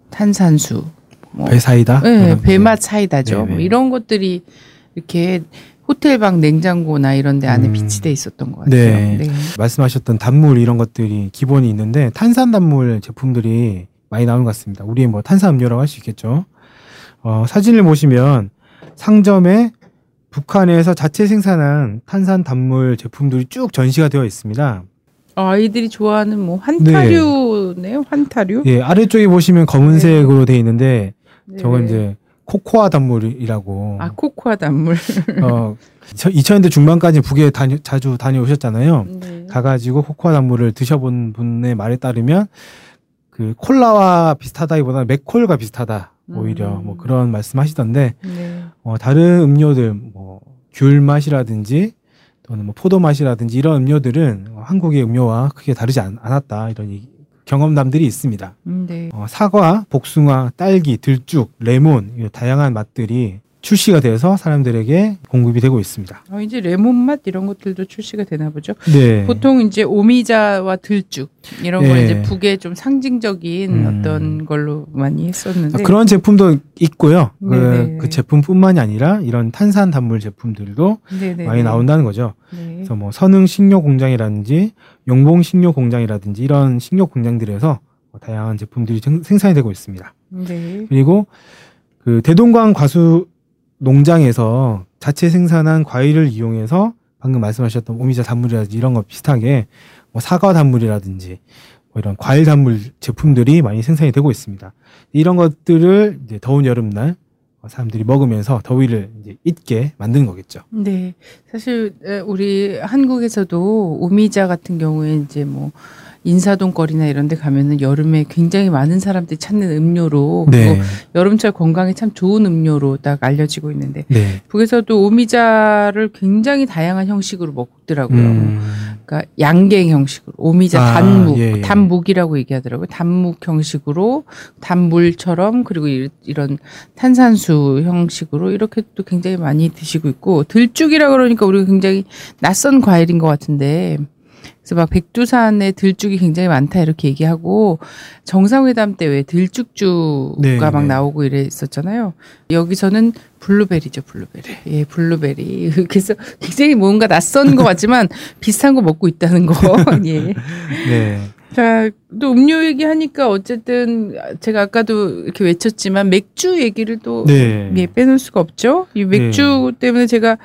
탄산수 0.10 0.86
뭐 1.32 1.50
배 1.50 1.60
사이다. 1.60 2.02
네, 2.02 2.20
그런, 2.24 2.42
배맛 2.42 2.82
사이다죠. 2.82 3.40
네네. 3.40 3.52
뭐 3.52 3.60
이런 3.60 3.90
것들이 3.90 4.42
이렇게 4.96 5.42
호텔 5.88 6.18
방 6.18 6.40
냉장고나 6.40 7.14
이런 7.14 7.40
데 7.40 7.48
안에 7.48 7.68
음. 7.68 7.74
비치돼 7.74 8.12
있었던 8.12 8.52
것 8.52 8.66
같아요. 8.66 8.96
네. 8.96 9.18
네. 9.20 9.32
말씀하셨던 9.58 10.18
단물 10.18 10.58
이런 10.58 10.78
것들이 10.78 11.30
기본이 11.32 11.70
있는데 11.70 12.10
탄산 12.14 12.52
단물 12.52 13.02
제품들이 13.02 13.88
많이 14.10 14.26
나오는 14.26 14.44
것 14.44 14.50
같습니다. 14.50 14.84
우리 14.86 15.08
뭐 15.08 15.22
탄산 15.22 15.56
음료라고 15.56 15.82
할 15.82 15.88
수 15.88 15.98
있겠죠. 16.00 16.46
어, 17.22 17.46
사진을 17.48 17.84
보시면 17.84 18.50
상점에 18.96 19.72
북한에서 20.30 20.94
자체 20.94 21.28
생산한 21.28 22.02
탄산 22.06 22.44
단물 22.44 22.98
제품들이 22.98 23.46
쭉 23.50 23.72
전시가 23.74 24.10
되어 24.10 24.26
있습니다. 24.26 24.84
어, 25.38 25.42
아이들이 25.42 25.90
좋아하는 25.90 26.40
뭐 26.40 26.58
환타류네요. 26.58 28.04
환타류. 28.10 28.64
예, 28.68 28.82
아래쪽에 28.82 29.28
보시면 29.28 29.66
검은색으로 29.66 30.46
되어 30.46 30.56
있는데 30.58 31.14
네. 31.46 31.58
저건 31.58 31.86
이제 31.86 32.16
코코아 32.46 32.90
단물이라고. 32.90 33.98
아 34.00 34.12
코코아 34.16 34.56
단물. 34.56 34.96
어, 35.44 35.76
2000년대 36.14 36.70
중반까지 36.70 37.22
북에 37.22 37.50
다녀, 37.50 37.78
자주 37.80 38.18
다녀오셨잖아요. 38.18 39.06
네. 39.20 39.46
가가지고 39.50 40.04
코코아 40.04 40.32
단물을 40.34 40.72
드셔본 40.74 41.34
분의 41.34 41.76
말에 41.76 41.96
따르면 41.98 42.48
그 43.36 43.54
콜라와 43.58 44.36
비슷하다기보다는 44.36 45.08
맥콜과 45.08 45.58
비슷하다 45.58 46.12
오히려 46.30 46.78
음. 46.78 46.86
뭐 46.86 46.98
그런 46.98 47.32
말씀하시던데 47.32 48.14
네. 48.24 48.64
어, 48.84 48.98
다른 48.98 49.42
음료들 49.42 49.94
뭐 49.94 50.56
귤 50.76 51.02
맛이라든지 51.02 51.94
또는 52.44 52.66
뭐 52.66 52.76
포도 52.78 53.00
맛이라든지 53.00 53.58
이런 53.58 53.84
음료들은 53.84 54.48
어, 54.52 54.62
한국의 54.66 55.04
음료와 55.04 55.50
크게 55.56 55.74
다르지 55.74 56.00
않, 56.00 56.20
않았다 56.22 56.70
이런 56.70 57.02
경험담들이 57.46 58.06
있습니다. 58.06 58.56
음, 58.68 58.86
네. 58.88 59.10
어, 59.14 59.26
사과, 59.28 59.86
복숭아, 59.90 60.52
딸기, 60.58 60.98
들쭉, 60.98 61.54
레몬 61.60 62.12
이 62.20 62.28
다양한 62.32 62.74
맛들이 62.74 63.40
출시가 63.66 64.00
돼서 64.00 64.38
사람들에게 64.38 65.18
공급이 65.28 65.60
되고 65.60 65.80
있습니다. 65.80 66.26
어, 66.30 66.40
이제 66.40 66.60
레몬 66.62 66.94
맛 66.94 67.22
이런 67.26 67.48
것들도 67.48 67.86
출시가 67.86 68.24
되나 68.26 68.52
보죠. 68.52 68.74
네. 68.94 69.26
보통 69.26 69.60
이제 69.62 69.82
오미자와 69.82 70.76
들쭉 70.76 71.32
이런 71.64 71.82
걸 71.88 71.98
예. 71.98 72.04
이제 72.06 72.22
북의 72.22 72.60
좀 72.60 72.76
상징적인 72.76 73.74
음. 73.74 74.00
어떤 74.02 74.46
걸로 74.46 74.86
많이 74.92 75.28
했었는데 75.28 75.80
아, 75.82 75.84
그런 75.84 76.06
제품도 76.06 76.58
있고요. 76.80 77.32
그, 77.40 77.56
네네. 77.56 77.98
그 77.98 78.10
제품뿐만이 78.10 78.80
아니라 78.80 79.20
이런 79.22 79.50
탄산 79.52 79.90
단물 79.90 80.20
제품들도 80.20 81.00
네네. 81.20 81.46
많이 81.48 81.64
나온다는 81.64 82.04
거죠. 82.04 82.36
네. 82.54 82.76
그래서 82.76 82.96
뭐 82.96 83.12
선흥 83.12 83.48
식료 83.48 83.82
공장이라든지 83.82 84.74
용봉 85.08 85.42
식료 85.42 85.72
공장이라든지 85.74 86.44
이런 86.44 86.78
식료 86.78 87.08
공장들에서 87.08 87.80
뭐 88.12 88.20
다양한 88.20 88.58
제품들이 88.58 89.00
생- 89.04 89.24
생산이 89.24 89.56
되고 89.56 89.72
있습니다. 89.72 90.14
네. 90.30 90.86
그리고 90.88 91.26
그 92.04 92.22
대동강 92.24 92.74
과수 92.74 93.26
농장에서 93.78 94.86
자체 95.00 95.30
생산한 95.30 95.84
과일을 95.84 96.28
이용해서 96.28 96.94
방금 97.20 97.42
말씀하셨던 97.42 98.00
오미자 98.00 98.24
단물이라든지 98.24 98.78
이런 98.78 98.94
거 98.94 99.02
비슷하게 99.02 99.68
뭐 100.12 100.22
사과 100.22 100.54
단물이라든지 100.54 101.40
뭐 101.92 102.00
이런 102.00 102.16
과일 102.18 102.46
단물 102.46 102.80
제품들이 103.00 103.62
많이 103.62 103.82
생산이 103.82 104.12
되고 104.12 104.32
있습니다. 104.32 104.74
이런 105.14 105.36
것들을 105.36 106.20
이제 106.26 106.40
더운 106.42 106.66
여름날 106.66 107.16
사람들이 107.68 108.04
먹으면서 108.04 108.62
더위를 108.64 109.10
이제 109.22 109.38
잊게 109.44 109.94
만드는 109.98 110.26
거겠죠. 110.28 110.62
네. 110.70 111.16
사실 111.52 111.96
에, 112.04 112.20
우리 112.20 112.78
한국에서도 112.78 113.98
오미자 114.02 114.48
같은 114.48 114.78
경우에 114.78 115.16
이제 115.16 115.46
뭐 115.46 115.72
인사동 116.26 116.74
거리나 116.74 117.06
이런 117.06 117.28
데 117.28 117.36
가면은 117.36 117.80
여름에 117.82 118.26
굉장히 118.28 118.70
많은 118.70 119.00
사람들이 119.00 119.38
찾는 119.38 119.70
음료로 119.78 120.48
네. 120.50 120.70
그리고 120.70 120.84
여름철 121.14 121.52
건강에 121.52 121.94
참 121.94 122.12
좋은 122.14 122.46
음료로 122.46 122.98
딱 122.98 123.20
알려지고 123.24 123.72
있는데 123.72 124.04
네. 124.10 124.42
북에서도 124.50 125.06
오미자를 125.06 126.10
굉장히 126.14 126.66
다양한 126.66 127.08
형식으로 127.08 127.54
먹더라고요. 127.54 128.18
음, 128.20 128.60
그러니까 129.06 129.30
양갱 129.40 129.90
형식으로 129.90 130.34
오미자 130.38 130.82
아, 130.82 130.94
단묵 130.96 131.38
예, 131.38 131.54
예. 131.58 131.62
단묵이라고 131.62 132.40
얘기하더라고요. 132.40 132.88
단묵 132.88 133.48
형식으로 133.48 134.24
단물처럼 134.62 135.64
그리고 135.64 135.88
이- 135.88 136.10
이런 136.24 136.58
탄산수 136.96 137.82
형식으로 137.86 138.50
이렇게 138.52 138.82
또 138.96 139.04
굉장히 139.04 139.38
많이 139.38 139.70
드시고 139.70 140.10
있고 140.10 140.44
들쭉이라 140.46 141.10
그러니까 141.12 141.46
우리가 141.46 141.66
굉장히 141.66 142.04
낯선 142.40 142.82
과일인 142.82 143.20
것 143.20 143.28
같은데 143.28 143.98
그래서 144.66 144.74
막 144.74 144.90
백두산에 144.90 145.74
들쭉이 145.74 146.18
굉장히 146.18 146.50
많다 146.50 146.82
이렇게 146.82 147.08
얘기하고 147.10 147.78
정상회담 148.24 148.96
때 148.96 149.06
왜 149.06 149.22
들쭉주가 149.22 150.42
네, 150.42 150.58
막 150.58 150.82
네. 150.82 150.88
나오고 150.88 151.24
이랬었잖아요. 151.24 152.14
여기서는 152.50 153.14
블루베리죠, 153.40 154.02
블루베리. 154.02 154.56
예, 154.68 154.84
블루베리. 154.86 155.72
그래서 155.88 156.16
굉장히 156.40 156.74
뭔가 156.74 157.06
낯선 157.06 157.56
것 157.56 157.64
같지만 157.64 158.10
비슷한 158.42 158.74
거 158.74 158.82
먹고 158.82 159.08
있다는 159.08 159.46
거. 159.46 159.54
예. 160.06 160.34
네. 160.90 161.20
자, 161.54 161.92
또 162.20 162.32
음료 162.32 162.66
얘기하니까 162.66 163.30
어쨌든 163.30 164.16
제가 164.40 164.62
아까도 164.64 165.22
이렇게 165.26 165.44
외쳤지만 165.44 166.10
맥주 166.10 166.60
얘기를 166.60 166.98
또 166.98 167.24
네. 167.28 167.72
예, 167.78 167.86
빼놓을 167.86 168.18
수가 168.18 168.40
없죠. 168.40 168.88
이 168.96 169.06
맥주 169.06 169.72
때문에 169.80 170.08
제가 170.08 170.38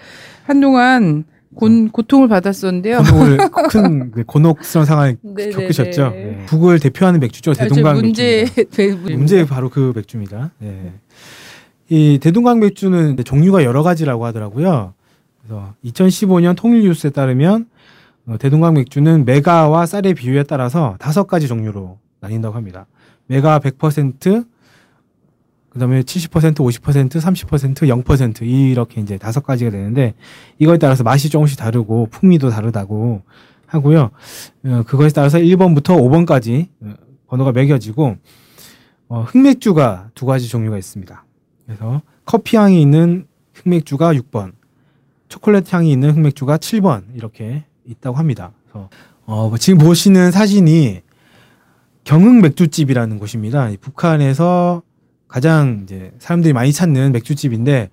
한동안 0.45 1.25
곤, 1.55 1.91
고통을 1.91 2.29
받았었는데요. 2.29 2.99
곤혹을 3.03 3.39
큰그 3.69 4.25
곤혹스러운 4.25 4.87
상황을 4.87 5.17
네네네. 5.23 5.51
겪으셨죠. 5.51 6.11
네. 6.11 6.25
네. 6.25 6.47
북을 6.47 6.79
대표하는 6.79 7.21
맥주죠. 7.21 7.55
대동강 7.55 7.97
아, 7.97 8.01
문제 8.01 8.47
맥주입니다. 8.57 9.11
문제 9.17 9.45
바로 9.45 9.69
그 9.69 9.93
맥주입니다. 9.95 10.51
네. 10.59 10.93
이 11.89 12.19
대동강 12.23 12.61
맥주는 12.61 13.17
종류가 13.25 13.65
여러 13.65 13.83
가지라고 13.83 14.25
하더라고요. 14.27 14.95
그래서 15.43 15.75
2015년 15.85 16.57
통일뉴스에 16.57 17.11
따르면 17.11 17.67
어, 18.27 18.37
대동강 18.39 18.75
맥주는 18.75 19.25
메가와 19.25 19.87
쌀의 19.87 20.15
비율에 20.15 20.45
따라서 20.45 20.95
다섯 21.01 21.27
가지 21.27 21.49
종류로 21.49 21.99
나뉜다고 22.21 22.55
합니다. 22.55 22.87
메가 23.27 23.59
100%, 23.59 24.45
그다음에 25.71 26.03
70%, 26.03 26.57
50%, 26.57 27.09
30%, 27.21 28.05
0% 28.05 28.43
이렇게 28.43 29.01
이제 29.01 29.19
다섯 29.19 29.43
가지가 29.43 29.71
되는데 29.71 30.15
이거에 30.59 30.79
따라서 30.79 31.05
맛이 31.05 31.31
조금씩 31.31 31.59
다르고 31.59 32.09
풍미도 32.11 32.51
다르다고 32.51 33.23
하고요. 33.67 34.11
어, 34.65 34.83
그것에 34.87 35.13
따라서 35.15 35.39
1번부터 35.39 35.97
5번까지 35.97 36.69
어, 36.83 36.95
번호가 37.29 37.53
매겨지고 37.53 38.17
어, 39.09 39.23
흑맥주가 39.23 40.11
두 40.15 40.27
가지 40.27 40.49
종류가 40.49 40.77
있습니다. 40.77 41.25
그래서 41.67 42.03
커피 42.25 42.57
향이 42.57 42.83
있는 42.83 43.27
흑맥주가 43.55 44.13
6번, 44.15 44.53
초콜릿 45.29 45.73
향이 45.73 45.91
있는 45.91 46.11
흑맥주가 46.11 46.59
7번 46.59 47.05
이렇게 47.15 47.65
있다고 47.85 48.17
합니다. 48.17 48.53
그래서 48.63 48.89
어, 49.25 49.53
지금 49.59 49.79
보시는 49.79 50.33
사진이 50.33 51.03
경흥 52.03 52.41
맥주집이라는 52.41 53.19
곳입니다. 53.19 53.71
북한에서 53.81 54.83
가장 55.31 55.81
이제 55.85 56.13
사람들이 56.19 56.53
많이 56.53 56.73
찾는 56.73 57.13
맥주집인데 57.13 57.91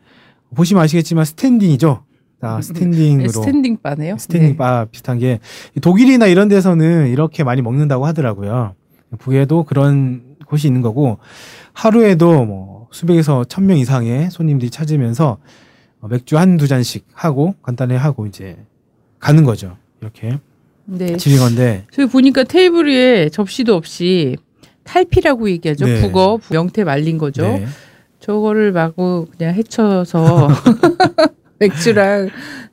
보시면 0.55 0.83
아시겠지만 0.83 1.23
스탠딩이죠. 1.25 2.03
다 2.39 2.61
스탠딩으로 2.61 3.29
스탠딩 3.29 3.77
바네요. 3.81 4.17
스탠딩 4.17 4.49
네. 4.51 4.57
바 4.57 4.85
비슷한 4.85 5.19
게 5.19 5.39
독일이나 5.81 6.27
이런 6.27 6.47
데서는 6.47 7.07
이렇게 7.09 7.43
많이 7.43 7.61
먹는다고 7.61 8.05
하더라고요. 8.05 8.73
북에도 9.19 9.63
그런 9.63 10.35
곳이 10.47 10.67
있는 10.67 10.81
거고 10.81 11.19
하루에도 11.73 12.45
뭐 12.45 12.88
수백에서 12.91 13.43
천 13.45 13.65
명 13.67 13.77
이상의 13.77 14.31
손님들이 14.31 14.69
찾으면서 14.71 15.38
어, 15.99 16.07
맥주 16.07 16.38
한 16.38 16.57
두 16.57 16.67
잔씩 16.67 17.05
하고 17.13 17.53
간단히 17.61 17.95
하고 17.95 18.25
이제 18.25 18.57
가는 19.19 19.43
거죠. 19.43 19.77
이렇게 20.01 20.39
네. 20.85 21.17
집인 21.17 21.39
건데 21.39 21.85
저기 21.91 22.09
보니까 22.11 22.43
테이블 22.43 22.88
위에 22.88 23.29
접시도 23.29 23.75
없이 23.75 24.38
탈피라고 24.88 25.49
얘기하죠. 25.49 25.85
네. 25.85 26.01
북어 26.01 26.39
명태 26.49 26.83
말린 26.83 27.17
거죠. 27.17 27.43
네. 27.43 27.67
저거를 28.19 28.71
마구 28.71 29.27
그냥 29.38 29.53
헤쳐서 29.53 30.47
맥주랑 31.59 32.29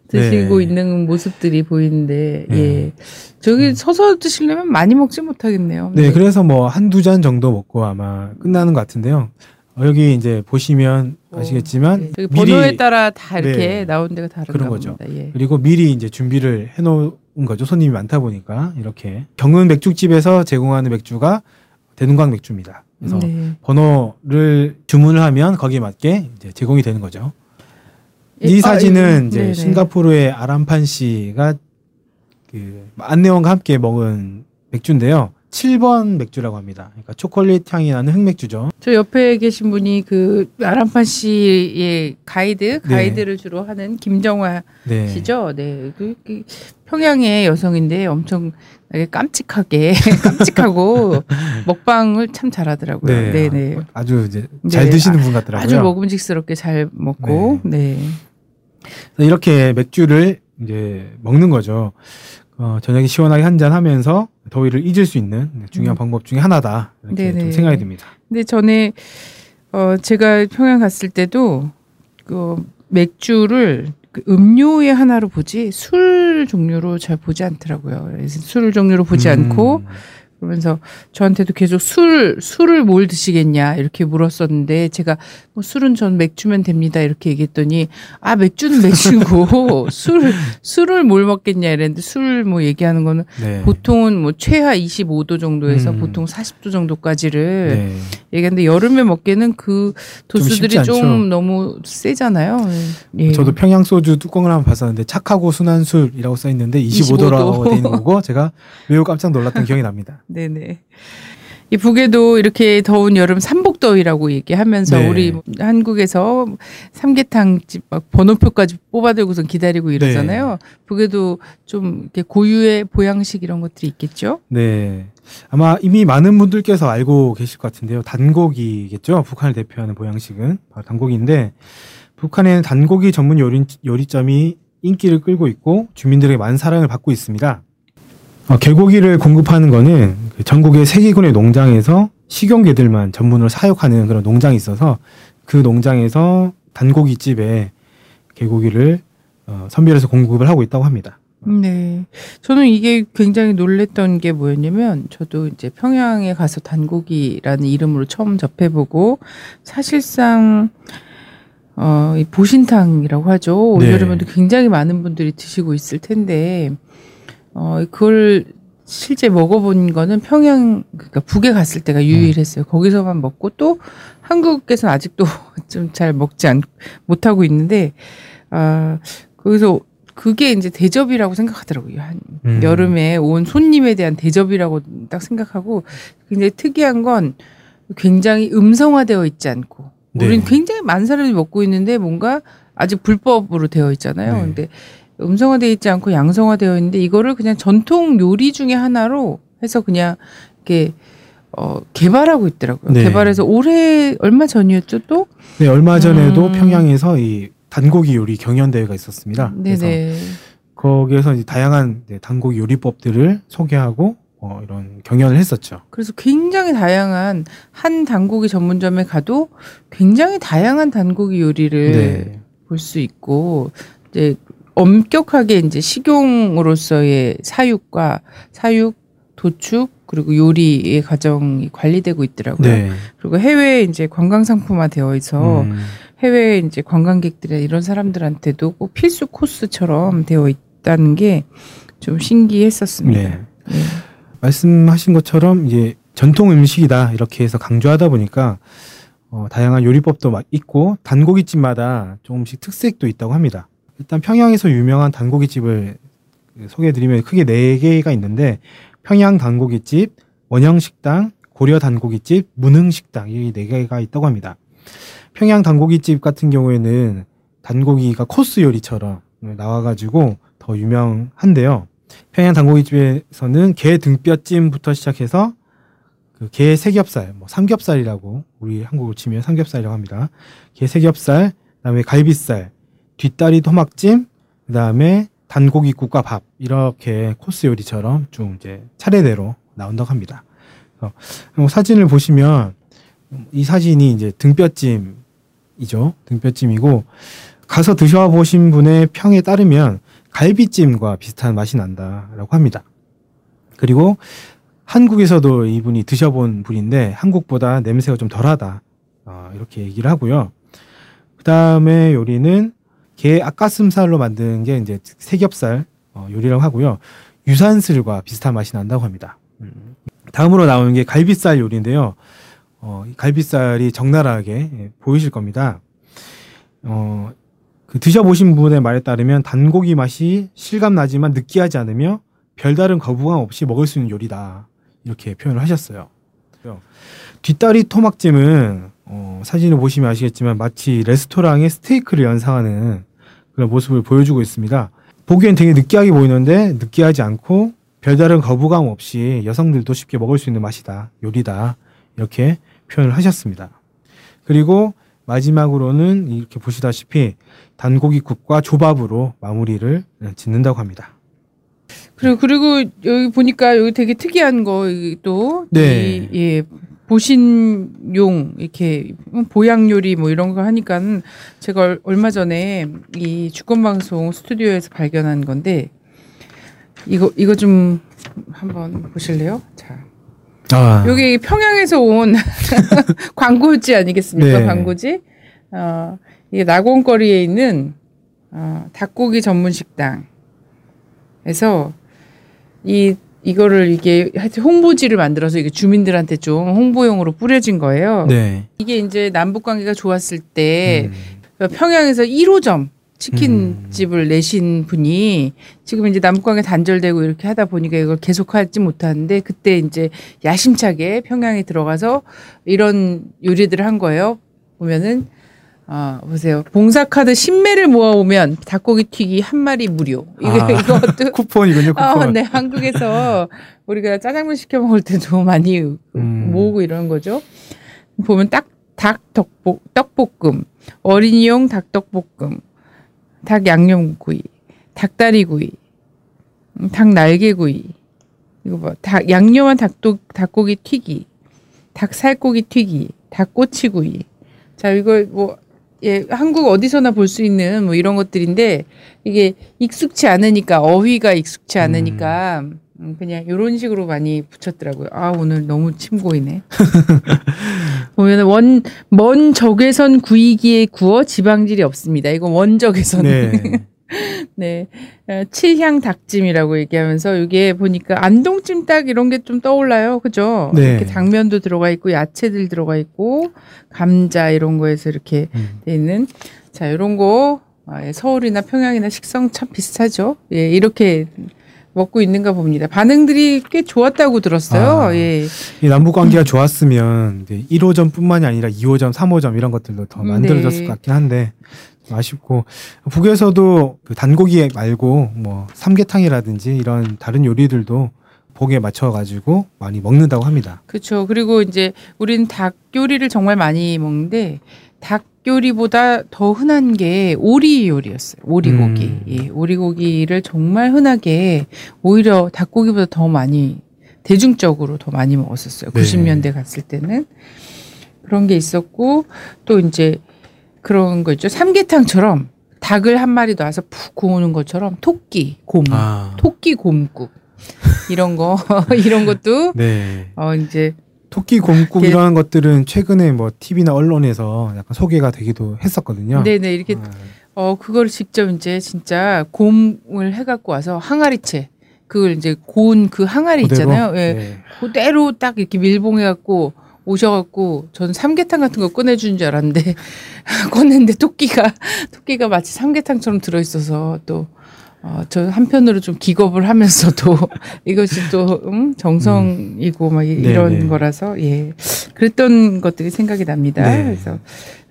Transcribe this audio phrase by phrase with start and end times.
[0.08, 0.64] 드시고 네.
[0.64, 2.56] 있는 모습들이 보이는데 네.
[2.56, 2.92] 예
[3.40, 5.92] 저기 서서 드시려면 많이 먹지 못하겠네요.
[5.94, 9.30] 네, 그래서 뭐 한두 잔 정도 먹고 아마 끝나는 것 같은데요.
[9.76, 12.26] 어, 여기 이제 보시면 어, 아시겠지만 네.
[12.30, 13.84] 미리 번호에 따라 다 이렇게 네.
[13.84, 14.96] 나온 데가 다른가 그런 거죠.
[15.08, 15.30] 예.
[15.32, 17.64] 그리고 미리 이제 준비를 해놓은 거죠.
[17.64, 21.42] 손님이 많다 보니까 이렇게 경은 맥주집에서 제공하는 맥주가
[21.96, 22.84] 대동강 맥주입니다.
[22.98, 23.54] 그래서 네.
[23.62, 27.32] 번호를 주문을 하면 거기에 맞게 이제 제공이 되는 거죠.
[28.42, 29.54] 예, 이 아, 사진은 예, 이제 네네.
[29.54, 31.54] 싱가포르의 아람판 씨가
[32.50, 35.33] 그 안내원과 함께 먹은 맥주인데요.
[35.54, 36.88] 7번 맥주라고 합니다.
[36.92, 38.70] 그러니까 초콜릿 향이 나는 흑맥주죠.
[38.80, 45.06] 저 옆에 계신 분이 그 아람판 씨의 가이드 가이드를 주로 하는 김정화 네.
[45.06, 45.52] 씨죠.
[45.54, 45.92] 네.
[45.96, 46.42] 그, 그
[46.86, 48.50] 평양의 여성인데 엄청
[49.12, 49.94] 깜찍하게
[50.24, 51.22] 깜찍하고
[51.66, 53.12] 먹방을 참 잘하더라고요.
[53.12, 53.30] 네.
[53.30, 53.76] 네, 네.
[53.92, 55.64] 아주 이제 잘 네, 드시는 분 같더라고요.
[55.64, 57.96] 아주 먹음직스럽게 잘 먹고 네.
[59.18, 61.92] 이렇게 맥주를 이제 먹는 거죠.
[62.56, 65.98] 어, 저녁에 시원하게 한잔 하면서 더위를 잊을 수 있는 중요한 음.
[65.98, 66.92] 방법 중에 하나다.
[67.02, 67.40] 이렇게 네네.
[67.40, 68.06] 좀 생각이 듭니다.
[68.28, 68.92] 근데 전에
[69.72, 71.70] 어 제가 평양 갔을 때도
[72.24, 78.10] 그 맥주를 그 음료의 하나로 보지 술 종류로 잘 보지 않더라고요.
[78.12, 79.32] 그래서 술 종류로 보지 음.
[79.32, 79.82] 않고
[80.44, 80.78] 그러면서
[81.12, 85.16] 저한테도 계속 술 술을 뭘 드시겠냐 이렇게 물었었는데 제가
[85.54, 87.88] 뭐 술은 전 맥주면 됩니다 이렇게 얘기했더니
[88.20, 90.32] 아 맥주는 맥주고 술
[90.62, 93.62] 술을 뭘 먹겠냐 이랬는데 술 뭐 얘기하는 거는 네.
[93.62, 95.98] 보통은 뭐 최하 25도 정도에서 음.
[96.00, 97.96] 보통 40도 정도까지를 네.
[98.32, 99.92] 얘기하는데 여름에 먹기에는 그
[100.28, 101.06] 도수들이 좀, 않죠.
[101.26, 102.68] 너무 세잖아요.
[103.18, 103.32] 예.
[103.32, 107.70] 저도 평양 소주 뚜껑을 한번 봤었는데 착하고 순한 술이라고 써 있는데 25도라고 25도.
[107.70, 108.52] 돼 있는 거고 제가
[108.88, 110.22] 매우 깜짝 놀랐던 기억이 납니다.
[110.34, 110.80] 네네.
[111.70, 115.08] 이 북에도 이렇게 더운 여름 삼복더위라고 얘기하면서 네.
[115.08, 116.46] 우리 한국에서
[116.92, 120.50] 삼계탕 집 막 번호표까지 뽑아들고선 기다리고 이러잖아요.
[120.50, 120.56] 네.
[120.86, 124.40] 북에도 좀 이렇게 고유의 보양식 이런 것들이 있겠죠.
[124.48, 125.06] 네.
[125.48, 128.02] 아마 이미 많은 분들께서 알고 계실 것 같은데요.
[128.02, 129.22] 단고기겠죠.
[129.22, 131.52] 북한을 대표하는 보양식은 바로 단고기인데
[132.16, 137.62] 북한에는 단고기 전문 요리, 요리점이 인기를 끌고 있고 주민들에게 많은 사랑을 받고 있습니다.
[138.48, 144.98] 어, 개고기를 공급하는 거는 그 전국의 세계군의 농장에서 식용개들만 전문으로 사육하는 그런 농장이 있어서
[145.44, 147.70] 그 농장에서 단고기집에
[148.34, 149.00] 개고기를
[149.46, 151.18] 어, 선별해서 공급을 하고 있다고 합니다.
[151.46, 152.06] 네.
[152.40, 159.18] 저는 이게 굉장히 놀랬던 게 뭐였냐면 저도 이제 평양에 가서 단고기라는 이름으로 처음 접해보고
[159.62, 160.70] 사실상
[161.76, 163.72] 어, 이 보신탕이라고 하죠.
[163.72, 166.70] 올여름에도 굉장히 많은 분들이 드시고 있을 텐데
[167.54, 168.44] 어, 그걸
[168.84, 172.64] 실제 먹어본 거는 평양 그러니까 북에 갔을 때가 유일했어요.
[172.66, 173.78] 거기서만 먹고 또
[174.20, 175.24] 한국에서는 아직도
[175.68, 176.60] 좀 잘 먹지 않
[177.06, 177.92] 못하고 있는데
[178.50, 178.98] 아
[179.38, 179.80] 거기서
[180.14, 182.00] 그게 이제 대접이라고 생각하더라고요.
[182.00, 182.60] 한 음.
[182.62, 185.82] 여름에 온 손님에 대한 대접이라고 딱 생각하고
[186.28, 187.34] 굉장히 특이한 건
[187.96, 190.26] 굉장히 음성화되어 있지 않고 네.
[190.26, 192.42] 우리는 굉장히 많은 사람들이 먹고 있는데 뭔가
[192.74, 194.34] 아직 불법으로 되어 있잖아요.
[194.34, 194.40] 네.
[194.40, 194.68] 근데
[195.20, 200.16] 음성화되어 있지 않고 양성화되어 있는데 이거를 그냥 전통 요리 중에 하나로 해서 그냥
[200.58, 200.92] 이렇게
[201.56, 202.92] 어 개발하고 있더라고요.
[202.92, 203.04] 네.
[203.04, 205.26] 개발해서 올해 얼마 전이었죠 또?
[205.58, 206.52] 네, 얼마 전에도 음.
[206.52, 209.52] 평양에서 이 단고기 요리 경연 대회가 있었습니다.
[209.62, 210.16] 그래서 네네.
[210.74, 215.80] 거기에서 이제 다양한 네, 단고기 요리법들을 소개하고 어, 이런 경연을 했었죠.
[215.90, 219.48] 그래서 굉장히 다양한 한 단고기 전문점에 가도
[219.90, 222.40] 굉장히 다양한 단고기 요리를 네.
[222.68, 223.70] 볼수 있고
[224.10, 224.36] 이제
[224.74, 228.20] 엄격하게 이제 식용으로서의 사육과
[228.52, 228.94] 사육,
[229.36, 232.68] 도축 그리고 요리의 과정이 관리되고 있더라고요.
[232.68, 232.90] 네.
[233.18, 235.78] 그리고 해외에 이제 관광 상품화 되어 있어 음,
[236.22, 241.44] 해외 이제 관광객들이 이런 사람들한테도 꼭 필수 코스처럼 되어 있다는 게
[242.04, 243.20] 좀 신기했었습니다.
[243.22, 243.28] 네.
[243.66, 243.74] 네.
[244.42, 248.58] 말씀하신 것처럼 이제 전통 음식이다 이렇게 해서 강조하다 보니까
[249.30, 253.68] 어, 다양한 요리법도 막 있고 단고기집마다 조금씩 특색도 있다고 합니다.
[253.98, 255.96] 일단 평양에서 유명한 단고기집을
[256.68, 258.58] 소개해드리면 크게 네 개가 있는데
[259.02, 260.14] 평양 단고기집,
[260.48, 264.56] 원형식당, 고려 단고기집, 문흥식당 이 네 개가 있다고 합니다.
[265.32, 267.24] 평양 단고기집 같은 경우에는
[267.62, 271.86] 단고기가 코스 요리처럼 나와가지고 더 유명한데요.
[272.32, 275.52] 평양 단고기집에서는 게 등뼈찜부터 시작해서
[276.38, 280.30] 그게 세겹살, 뭐 삼겹살이라고 우리 한국으로 치면 삼겹살이라고 합니다.
[280.74, 282.70] 게 세겹살, 그다음에 갈비살,
[283.16, 284.26] 뒷다리 토막찜,
[284.66, 290.42] 그 다음에 단고기 국과 밥 이렇게 코스 요리처럼 쭉 이제 차례대로 나온다고 합니다.
[290.98, 291.14] 그래서
[291.54, 292.74] 뭐 사진을 보시면
[293.52, 296.14] 이 사진이 이제 등뼈찜이죠.
[296.24, 297.04] 등뼈찜이고
[297.66, 300.00] 가서 드셔보신 분의 평에 따르면
[300.30, 302.82] 갈비찜과 비슷한 맛이 난다라고 합니다.
[303.76, 304.16] 그리고
[304.84, 308.82] 한국에서도 이분이 드셔본 분인데 한국보다 냄새가 좀 덜하다
[309.24, 310.52] 어, 이렇게 얘기를 하고요.
[311.36, 312.72] 그 다음에 요리는
[313.16, 316.98] 게 앞가슴살로 만든 게 이제 세겹살 어, 요리라고 하고요.
[317.46, 319.38] 유산슬과 비슷한 맛이 난다고 합니다.
[319.60, 319.96] 음.
[320.32, 322.14] 다음으로 나오는 게 갈비살 요리인데요.
[322.80, 325.80] 어, 이 갈비살이 적나라하게 예, 보이실 겁니다.
[326.82, 327.32] 어,
[327.86, 332.20] 그 드셔보신 분의 말에 따르면 단고기 맛이 실감 나지만 느끼하지 않으며
[332.56, 334.68] 별다른 거부감 없이 먹을 수 있는 요리다.
[335.04, 336.08] 이렇게 표현을 하셨어요.
[337.42, 343.04] 뒷다리 토막찜은 어, 사진을 보시면 아시겠지만 마치 레스토랑의 스테이크를 연상하는
[343.54, 344.90] 그런 모습을 보여주고 있습니다.
[345.26, 351.10] 보기엔 되게 느끼하게 보이는데 느끼하지 않고 별다른 거부감 없이 여성들도 쉽게 먹을 수 있는 맛이다.
[351.22, 351.76] 요리다.
[352.16, 352.58] 이렇게
[352.92, 353.70] 표현을 하셨습니다.
[354.44, 354.92] 그리고
[355.26, 357.34] 마지막으로는 이렇게 보시다시피
[357.76, 360.04] 단고기국과 조밥으로 마무리를
[360.36, 361.14] 짓는다고 합니다.
[362.16, 364.84] 그리고 그리고 여기 보니까 여기 되게 특이한 거
[365.22, 366.28] 또 네.
[366.34, 366.62] 예,
[367.06, 369.12] 보신용 이렇게
[369.50, 371.00] 보양 요리 뭐 이런 거 하니까
[371.60, 372.86] 제가 얼- 얼마 전에
[373.16, 375.90] 이 주권 방송 스튜디오에서 발견한 건데
[377.06, 378.00] 이거 이거 좀
[378.52, 379.60] 한번 보실래요?
[379.76, 380.02] 자.
[380.72, 382.34] 아, 여기 평양에서 온
[383.36, 384.60] 광고지 아니겠습니까?
[384.60, 384.64] 네.
[384.66, 385.20] 광고지.
[385.72, 386.18] 어,
[386.50, 387.92] 이게 낙원거리에 있는
[388.50, 390.24] 어, 닭고기 전문 식당에서
[392.84, 393.14] 이
[393.44, 398.26] 이거를 이게 하여튼 홍보지를 만들어서 이게 주민들한테 좀 홍보용으로 뿌려진 거예요.
[398.28, 398.64] 네.
[398.78, 401.10] 이게 이제 남북 관계가 좋았을 때
[401.60, 402.88] 음, 평양에서 1호점
[403.18, 405.52] 치킨집을 내신 분이
[405.84, 410.10] 지금 이제 남북관계 단절되고 이렇게 하다 보니까 이걸 계속하지 못하는데 그때 이제
[410.44, 412.22] 야심차게 평양에 들어가서
[412.64, 414.38] 이런 요리들을 한 거예요.
[414.78, 415.26] 보면은
[415.86, 416.62] 아 보세요.
[416.72, 420.26] 봉사 카드 10매를 모아오면 닭고기 튀기 한 마리 무료.
[420.40, 420.70] 이게 아.
[420.70, 422.22] 이것도 쿠폰이군요, 쿠폰.
[422.22, 423.48] 아, 네, 한국에서
[423.86, 426.50] 우리가 짜장면 시켜 먹을 때도 많이 음.
[426.52, 427.42] 모으고 이러는 거죠.
[428.24, 428.66] 보면 딱,
[428.96, 430.64] 닭 덕복, 떡볶음,
[431.02, 432.60] 어린이용 닭 떡볶음,
[433.44, 434.40] 닭 양념구이,
[434.94, 435.70] 닭다리구이,
[436.80, 437.84] 음, 닭 날개구이,
[438.64, 441.26] 이거 봐, 닭, 양념한 닭도, 닭고기 튀기,
[441.92, 444.20] 닭 살코기 튀기, 닭꼬치구이.
[444.76, 445.58] 자, 이거 뭐,
[446.04, 448.84] 예, 한국 어디서나 볼 수 있는 뭐 이런 것들인데,
[449.24, 452.64] 이게 익숙치 않으니까, 어휘가 익숙치 않으니까,
[453.00, 455.08] 음, 그냥 이런 식으로 많이 붙였더라고요.
[455.12, 456.62] 아, 오늘 너무 침 고이네.
[458.16, 462.30] 보면 원, 먼 적외선 구이기에 구워 지방질이 없습니다.
[462.30, 463.22] 이거 원적외선.
[463.22, 463.86] 네.
[464.56, 464.86] 네.
[465.28, 470.20] 어, 칠향 닭찜이라고 얘기하면서 이게 보니까 안동찜닭 이런 게 좀 떠올라요.
[470.20, 470.72] 그죠?
[470.74, 470.90] 네.
[470.92, 473.52] 이렇게 당면도 들어가 있고 야채들 들어가 있고
[473.90, 475.80] 감자 이런 거에서 이렇게 음.
[475.84, 476.26] 돼 있는
[476.72, 480.36] 자, 이런 거 아, 예, 서울이나 평양이나 식성 참 비슷하죠.
[480.52, 481.26] 예, 이렇게
[481.92, 482.86] 먹고 있는가 봅니다.
[482.86, 485.00] 반응들이 꽤 좋았다고 들었어요.
[485.02, 485.14] 아.
[485.14, 485.44] 예.
[485.82, 490.86] 이 남북 관계가 좋았으면 이제 1호점뿐만이 아니라 2호점, 3호점 이런 것들도 더 음, 만들어졌을 네.
[490.86, 492.64] 것 같긴 한데 좀 아쉽고
[493.10, 498.10] 북에서도 그 단고기 말고 뭐 삼계탕이라든지 이런 다른 요리들도
[498.54, 500.82] 복에 맞춰 가지고 많이 먹는다고 합니다.
[500.86, 501.26] 그렇죠.
[501.26, 504.60] 그리고 이제 우리는 닭 요리를 정말 많이 먹는데
[505.00, 508.42] 닭 요리보다 더 흔한 게 오리 요리였어요.
[508.44, 509.04] 오리고기.
[509.04, 509.22] 음.
[509.28, 511.66] 예, 오리고기를 정말 흔하게
[512.02, 513.82] 오히려 닭고기보다 더 많이
[514.22, 515.90] 대중적으로 더 많이 먹었었어요.
[515.90, 516.00] 네.
[516.00, 517.26] 90년대 갔을 때는
[518.24, 519.26] 그런 게 있었고
[519.66, 520.16] 또 이제
[520.84, 521.48] 그런 거 있죠.
[521.48, 527.30] 삼계탕처럼 닭을 한 마리 놔서 푹 구우는 것처럼 토끼 곰, 아, 토끼 곰국
[528.10, 528.56] 이런 거
[529.04, 530.30] 이런 것도 네.
[530.36, 530.94] 어 이제
[531.30, 536.42] 토끼 곰국 게- 이런 것들은 최근에 뭐 TV나 언론에서 약간 소개가 되기도 했었거든요.
[536.42, 537.10] 네네 이렇게 아,
[537.54, 541.70] 어 그걸 직접 이제 진짜 곰을 해갖고 와서 항아리채
[542.08, 543.62] 그걸 이제 고운 그 항아리?
[543.62, 544.12] 있잖아요.
[544.16, 544.32] 예.
[544.34, 544.58] 네.
[544.78, 546.74] 그대로 딱 이렇게 밀봉해갖고
[547.04, 549.94] 오셔갖고 저는 삼계탕 같은 거 꺼내주는 줄 알았는데
[550.72, 551.72] 꺼냈는데 토끼가
[552.12, 554.46] 토끼가 마치 삼계탕처럼 들어있어서 또
[555.02, 557.36] 어, 저 한편으로 좀 기겁을 하면서도
[557.84, 560.86] 이것이 또 음, 정성이고 막 이- 네, 이런 네.
[560.86, 561.74] 거라서 예
[562.14, 563.82] 그랬던 것들이 생각이 납니다.
[563.82, 564.02] 네.
[564.04, 564.38] 그래서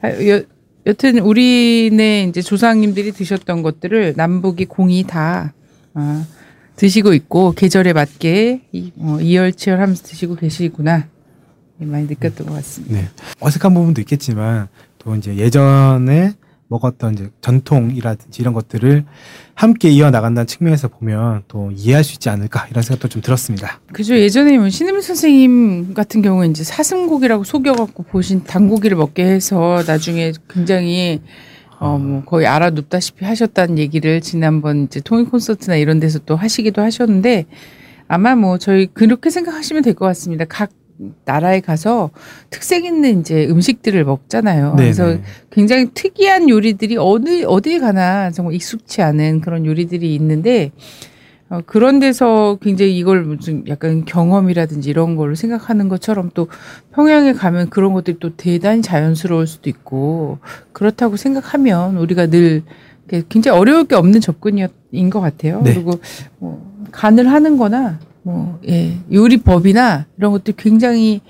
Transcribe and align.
아, 0.02 0.10
여, 0.28 0.44
여튼 0.86 1.18
우리네 1.18 2.26
이제 2.30 2.42
조상님들이 2.44 3.12
드셨던 3.14 3.64
것들을 3.64 4.14
남북이 4.16 4.66
공이 4.66 5.06
다 5.08 5.54
아, 5.96 6.26
드시고 6.76 7.14
있고 7.14 7.54
계절에 7.54 7.94
맞게 7.94 8.62
이, 8.72 8.92
어, 9.00 9.18
이열치열하면서 9.20 10.04
드시고 10.04 10.36
계시구나 10.36 10.98
예, 11.00 11.13
많이 11.86 12.06
느꼈던 12.08 12.48
것 12.48 12.54
같습니다. 12.56 12.96
네. 12.96 13.08
어색한 13.40 13.74
부분도 13.74 14.02
있겠지만 14.02 14.68
또 15.00 15.16
이제 15.16 15.36
예전에 15.36 16.34
먹었던 16.70 17.14
이제 17.14 17.30
전통이라든지 17.42 18.42
이런 18.42 18.54
것들을 18.54 19.06
함께 19.54 19.90
이어 19.90 20.10
나간다는 20.10 20.48
측면에서 20.48 20.88
보면 20.88 21.44
또 21.48 21.70
이해할 21.72 22.04
수 22.04 22.14
있지 22.14 22.30
않을까 22.30 22.66
이런 22.72 22.82
생각도 22.82 23.10
좀 23.10 23.22
들었습니다. 23.22 23.80
그죠 23.92 24.16
예전에 24.16 24.58
뭐 24.58 24.70
신임 24.70 25.00
선생님 25.00 25.94
같은 25.94 26.22
경우에 26.24 26.48
이제 26.48 26.64
사슴고기라고 26.64 27.44
속여갖고 27.44 28.04
보신 28.04 28.44
단고기를 28.44 28.98
먹게 28.98 29.24
해서 29.26 29.84
나중에 29.86 30.34
굉장히 30.50 31.22
어 31.80 31.98
뭐 32.00 32.24
거의 32.24 32.48
알아눕다시피 32.48 33.26
하셨다는 33.26 33.78
얘기를 33.78 34.22
지난번 34.22 34.86
이제 34.86 35.00
통일 35.02 35.26
콘서트나 35.30 35.76
이런 35.76 36.00
데서 36.00 36.18
또 36.20 36.36
하시기도 36.36 36.82
하셨는데 36.82 37.46
아마 38.08 38.36
뭐 38.36 38.58
저희 38.58 38.88
그렇게 38.88 39.30
생각하시면 39.30 39.84
될 39.84 39.94
것 39.94 40.06
같습니다. 40.06 40.46
각 40.48 40.70
나라에 41.26 41.60
가서 41.60 42.12
특색 42.50 42.86
있는 42.86 43.20
이제 43.20 43.48
음식들을 43.48 44.04
먹잖아요. 44.06 44.76
네, 44.76 44.84
그래서 44.84 45.08
네. 45.08 45.22
굉장히 45.52 45.90
특이한 45.94 46.50
요리들이 46.50 46.98
어디 46.98 47.44
어디에 47.44 47.80
가나 47.80 48.32
정말 48.32 48.54
익숙치 48.56 49.02
않은 49.02 49.42
그런 49.42 49.66
요리들이 49.66 50.14
있는데 50.16 50.72
어, 51.50 51.62
그런 51.66 52.00
데서 52.00 52.58
굉장히 52.62 52.98
이걸 52.98 53.24
무슨 53.24 53.68
약간 53.68 54.06
경험이라든지 54.06 54.90
이런 54.90 55.16
걸로 55.16 55.36
생각하는 55.36 55.90
것처럼 55.90 56.32
또 56.34 56.48
평양에 56.94 57.34
가면 57.34 57.70
그런 57.70 57.94
것들이 57.94 58.18
또 58.20 58.36
대단히 58.36 58.82
자연스러울 58.82 59.46
수도 59.46 59.70
있고 59.70 60.40
그렇다고 60.72 61.18
생각하면 61.18 61.98
우리가 61.98 62.28
늘 62.28 62.64
굉장히 63.30 63.58
어려울 63.60 63.86
게 63.86 63.96
없는 63.96 64.22
접근인 64.22 64.70
것 65.12 65.20
같아요. 65.20 65.62
네. 65.62 65.74
그리고 65.74 66.00
뭐 66.40 66.66
간을 66.92 67.30
하는 67.30 67.58
거나 67.58 68.00
뭐, 68.24 68.60
예, 68.68 68.98
요리법이나 69.12 70.06
이런 70.18 70.32
것들 70.32 70.56
굉장히 70.58 71.22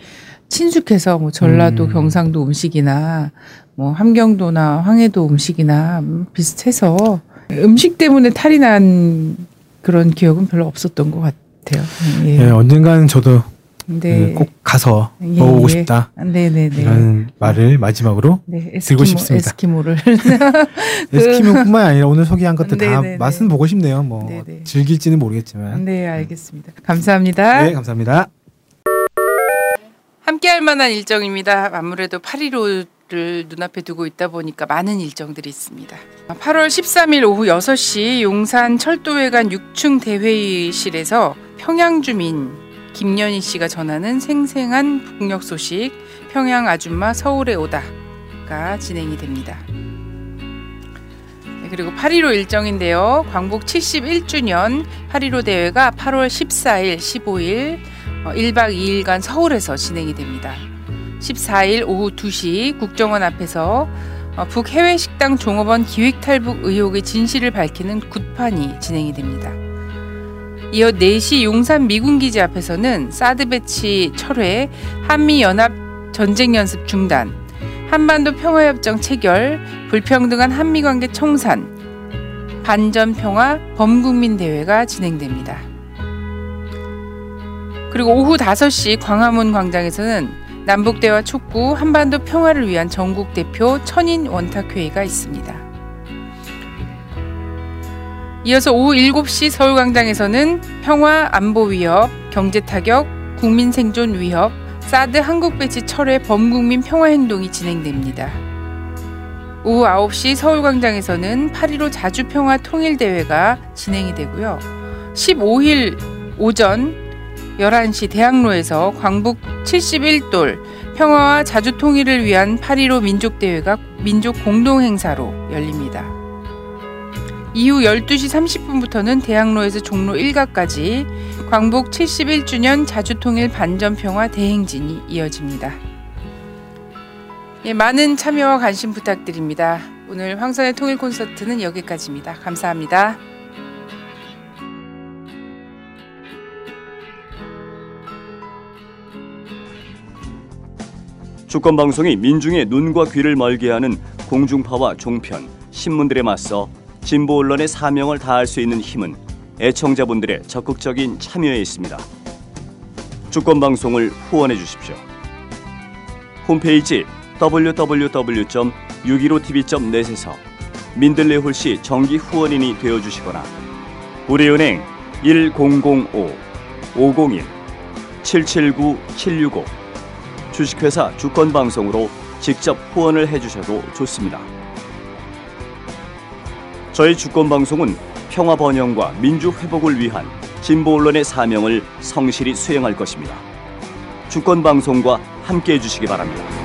친숙해서 0.50 1.18
뭐 1.18 1.32
전라도 1.32 1.86
음. 1.86 1.94
경상도 1.94 2.44
음식이나 2.44 3.32
뭐 3.76 3.92
함경도나 3.92 4.82
황해도 4.82 5.28
음식이나 5.28 6.00
음, 6.00 6.28
비슷해서 6.32 7.20
음식 7.52 7.98
때문에 7.98 8.30
탈이 8.30 8.60
난 8.60 9.36
그런 9.82 10.12
기억은 10.12 10.48
별로 10.48 10.68
없었던 10.68 11.12
것 11.12 11.20
같아요. 11.20 11.84
예. 12.26 12.46
예, 12.46 12.50
언젠가는 12.50 13.08
저도 13.08 13.42
네. 13.86 14.34
그꼭 14.34 14.50
가서 14.64 15.14
예, 15.22 15.26
먹어보고 15.26 15.70
예. 15.70 15.70
싶다 15.70 16.12
네네네. 16.16 16.76
이런 16.76 17.30
말을 17.40 17.78
마지막으로 17.78 18.42
네, 18.46 18.60
들고 18.60 18.78
에스키모, 18.78 19.06
싶습니다. 19.06 19.48
에스키모를. 19.48 19.98
에스키모뿐만 21.14 21.86
아니라 21.86 22.08
오늘 22.08 22.26
소개한 22.26 22.56
것들 22.56 22.78
다 22.78 22.86
네네네. 22.86 23.18
맛은 23.18 23.48
보고 23.48 23.68
싶네요. 23.68 24.04
뭐 24.04 24.28
네네. 24.28 24.64
즐길지는 24.64 25.20
모르겠지만 25.20 25.86
네, 25.86 26.08
알겠습니다. 26.08 26.74
감사합니다. 26.84 27.64
네 27.64 27.74
감사합니다. 27.74 28.28
함께할 30.22 30.62
만한 30.62 30.92
일정입니다. 30.92 31.70
아무래도 31.74 32.20
8.15 32.20 32.88
를 33.10 33.46
눈앞에 33.48 33.82
두고 33.82 34.08
있다 34.08 34.30
보니까 34.30 34.66
많은 34.66 35.00
일정들이 35.00 35.48
있습니다. 35.50 35.96
8월 36.30 36.68
13일 36.68 37.24
오후 37.30 37.44
6시 37.44 38.22
용산 38.22 38.80
철도회관 38.80 39.50
6층 39.50 40.02
대회의실에서 40.02 41.36
평양 41.58 42.02
주민 42.02 42.63
김연희 42.94 43.42
씨가 43.42 43.68
전하는 43.68 44.20
생생한 44.20 45.18
북녘 45.20 45.44
소식 45.44 45.92
평양 46.32 46.68
아줌마 46.68 47.14
서울에 47.14 47.56
오다가 47.56 48.78
진행이 48.80 49.18
됩니다. 49.18 49.58
네, 49.68 51.70
그리고 51.70 51.92
8.15 51.92 52.36
일정인데요. 52.36 53.26
광복 53.32 53.66
71주년 53.66 54.86
8.15 55.12 55.46
대회가 55.46 55.92
8월 55.92 56.28
14일, 56.28 56.98
15일 56.98 57.80
어, 58.26 58.34
1박 58.34 58.74
2일간 58.74 59.22
서울에서 59.22 59.76
진행이 59.76 60.14
됩니다. 60.14 60.54
14일 61.20 61.88
오후 61.88 62.12
2시 62.12 62.80
국정원 62.80 63.24
앞에서 63.24 63.88
어, 64.36 64.46
북해외 64.46 64.98
식당 64.98 65.38
종업원 65.38 65.86
기획 65.86 66.22
탈북 66.22 66.64
의혹의 66.64 67.02
진실을 67.02 67.52
밝히는 67.52 68.10
굿판이 68.10 68.80
진행이 68.80 69.14
됩니다. 69.14 69.52
이어 70.74 70.90
4시 70.90 71.44
용산 71.44 71.86
미군기지 71.86 72.42
앞에서는 72.42 73.12
사드 73.12 73.46
배치 73.46 74.12
철회, 74.16 74.72
한미 75.08 75.44
연합 75.44 75.72
전쟁 76.12 76.56
연습 76.56 76.88
중단, 76.88 77.32
한반도 77.92 78.32
평화협정 78.32 79.00
체결, 79.00 79.64
불평등한 79.92 80.50
한미 80.50 80.82
관계 80.82 81.06
청산, 81.12 81.70
반전 82.64 83.14
평화 83.14 83.60
범국민 83.76 84.36
대회가 84.36 84.86
진행됩니다. 84.86 85.60
그리고 87.92 88.16
오후 88.16 88.36
5시 88.36 89.00
광화문 89.00 89.52
광장에서는 89.52 90.66
남북대화 90.66 91.22
촉구 91.22 91.74
한반도 91.74 92.18
평화를 92.18 92.68
위한 92.68 92.90
전국 92.90 93.32
대표 93.36 93.78
천인 93.86 94.26
원탁회의가 94.26 95.04
있습니다. 95.04 95.63
이어서 98.46 98.74
오후 98.74 98.94
7시 98.94 99.50
서울광장에서는 99.50 100.82
평화 100.84 101.30
안보 101.32 101.64
위협, 101.64 102.10
경제 102.30 102.60
타격, 102.60 103.08
국민 103.38 103.72
생존 103.72 104.20
위협, 104.20 104.52
사드 104.82 105.18
한국 105.18 105.58
배치 105.58 105.82
철회 105.84 106.22
범국민 106.22 106.82
평화 106.82 107.08
행동이 107.08 107.50
진행됩니다. 107.50 108.30
오후 109.64 109.86
9시 109.86 110.36
서울광장에서는 110.36 111.54
8.15 111.54 111.90
자주평화 111.90 112.58
통일대회가 112.58 113.60
진행이 113.76 114.14
되고요. 114.14 114.60
15일 115.14 115.98
오전 116.38 116.94
11시 117.60 118.10
대학로에서 118.10 118.94
광복 119.00 119.38
71돌 119.64 120.60
평화와 120.98 121.46
자주 121.46 121.78
통일을 121.78 122.26
위한 122.26 122.58
8.15 122.58 123.04
민족대회가 123.04 123.78
민족 124.00 124.36
공동행사로 124.44 125.34
열립니다. 125.54 126.23
이후 127.56 127.82
12시 127.82 128.32
30분부터는 128.66 129.24
대학로에서 129.24 129.80
종로 129.80 130.14
1가까지 130.14 131.06
광복 131.52 131.92
71주년 131.92 132.88
자주통일 132.88 133.50
반전평화 133.50 134.30
대행진이 134.30 135.04
이어집니다. 135.08 135.72
예, 137.66 137.74
많은 137.74 138.18
참여와 138.18 138.58
관심 138.58 138.92
부탁드립니다. 138.92 139.80
오늘 140.10 140.42
황선의 140.42 140.74
통일 140.74 140.98
콘서트는 140.98 141.62
여기까지입니다. 141.62 142.34
감사합니다. 142.34 143.18
주권 151.48 151.76
방송이 151.76 152.16
민중의 152.16 152.66
눈과 152.66 153.06
귀를 153.06 153.36
멀게 153.36 153.70
하는 153.70 153.96
공중파와 154.28 154.96
종편, 154.98 155.48
신문들에 155.70 156.24
맞서 156.24 156.68
진보 157.04 157.38
언론의 157.38 157.68
사명을 157.68 158.18
다할 158.18 158.48
수 158.48 158.62
있는 158.62 158.80
힘은 158.80 159.16
애청자분들의 159.60 160.44
적극적인 160.44 161.20
참여에 161.20 161.58
있습니다. 161.58 161.98
주권 163.30 163.60
방송을 163.60 164.10
후원해 164.10 164.56
주십시오. 164.56 164.96
홈페이지 166.48 167.04
www.615tv.net에서 167.42 170.32
민들레 170.96 171.38
홀씨 171.38 171.80
정기 171.82 172.18
후원인이 172.18 172.78
되어 172.80 173.02
주시거나 173.02 173.44
우리은행 174.28 174.84
1005 175.24 176.32
501 176.96 177.44
779-765 178.24 179.66
주식회사 180.52 181.16
주권방송으로 181.18 182.10
직접 182.40 182.78
후원을 182.94 183.28
해주셔도 183.28 183.82
좋습니다. 183.94 184.63
저희 186.94 187.18
주권방송은 187.18 187.98
평화 188.30 188.56
번영과 188.56 189.14
민주 189.20 189.52
회복을 189.52 190.00
위한 190.00 190.28
진보 190.62 190.94
언론의 190.94 191.24
사명을 191.24 191.84
성실히 192.02 192.54
수행할 192.54 192.96
것입니다. 192.96 193.36
주권방송과 194.30 195.20
함께 195.42 195.74
해 195.74 195.80
주시기 195.80 196.06
바랍니다. 196.06 196.63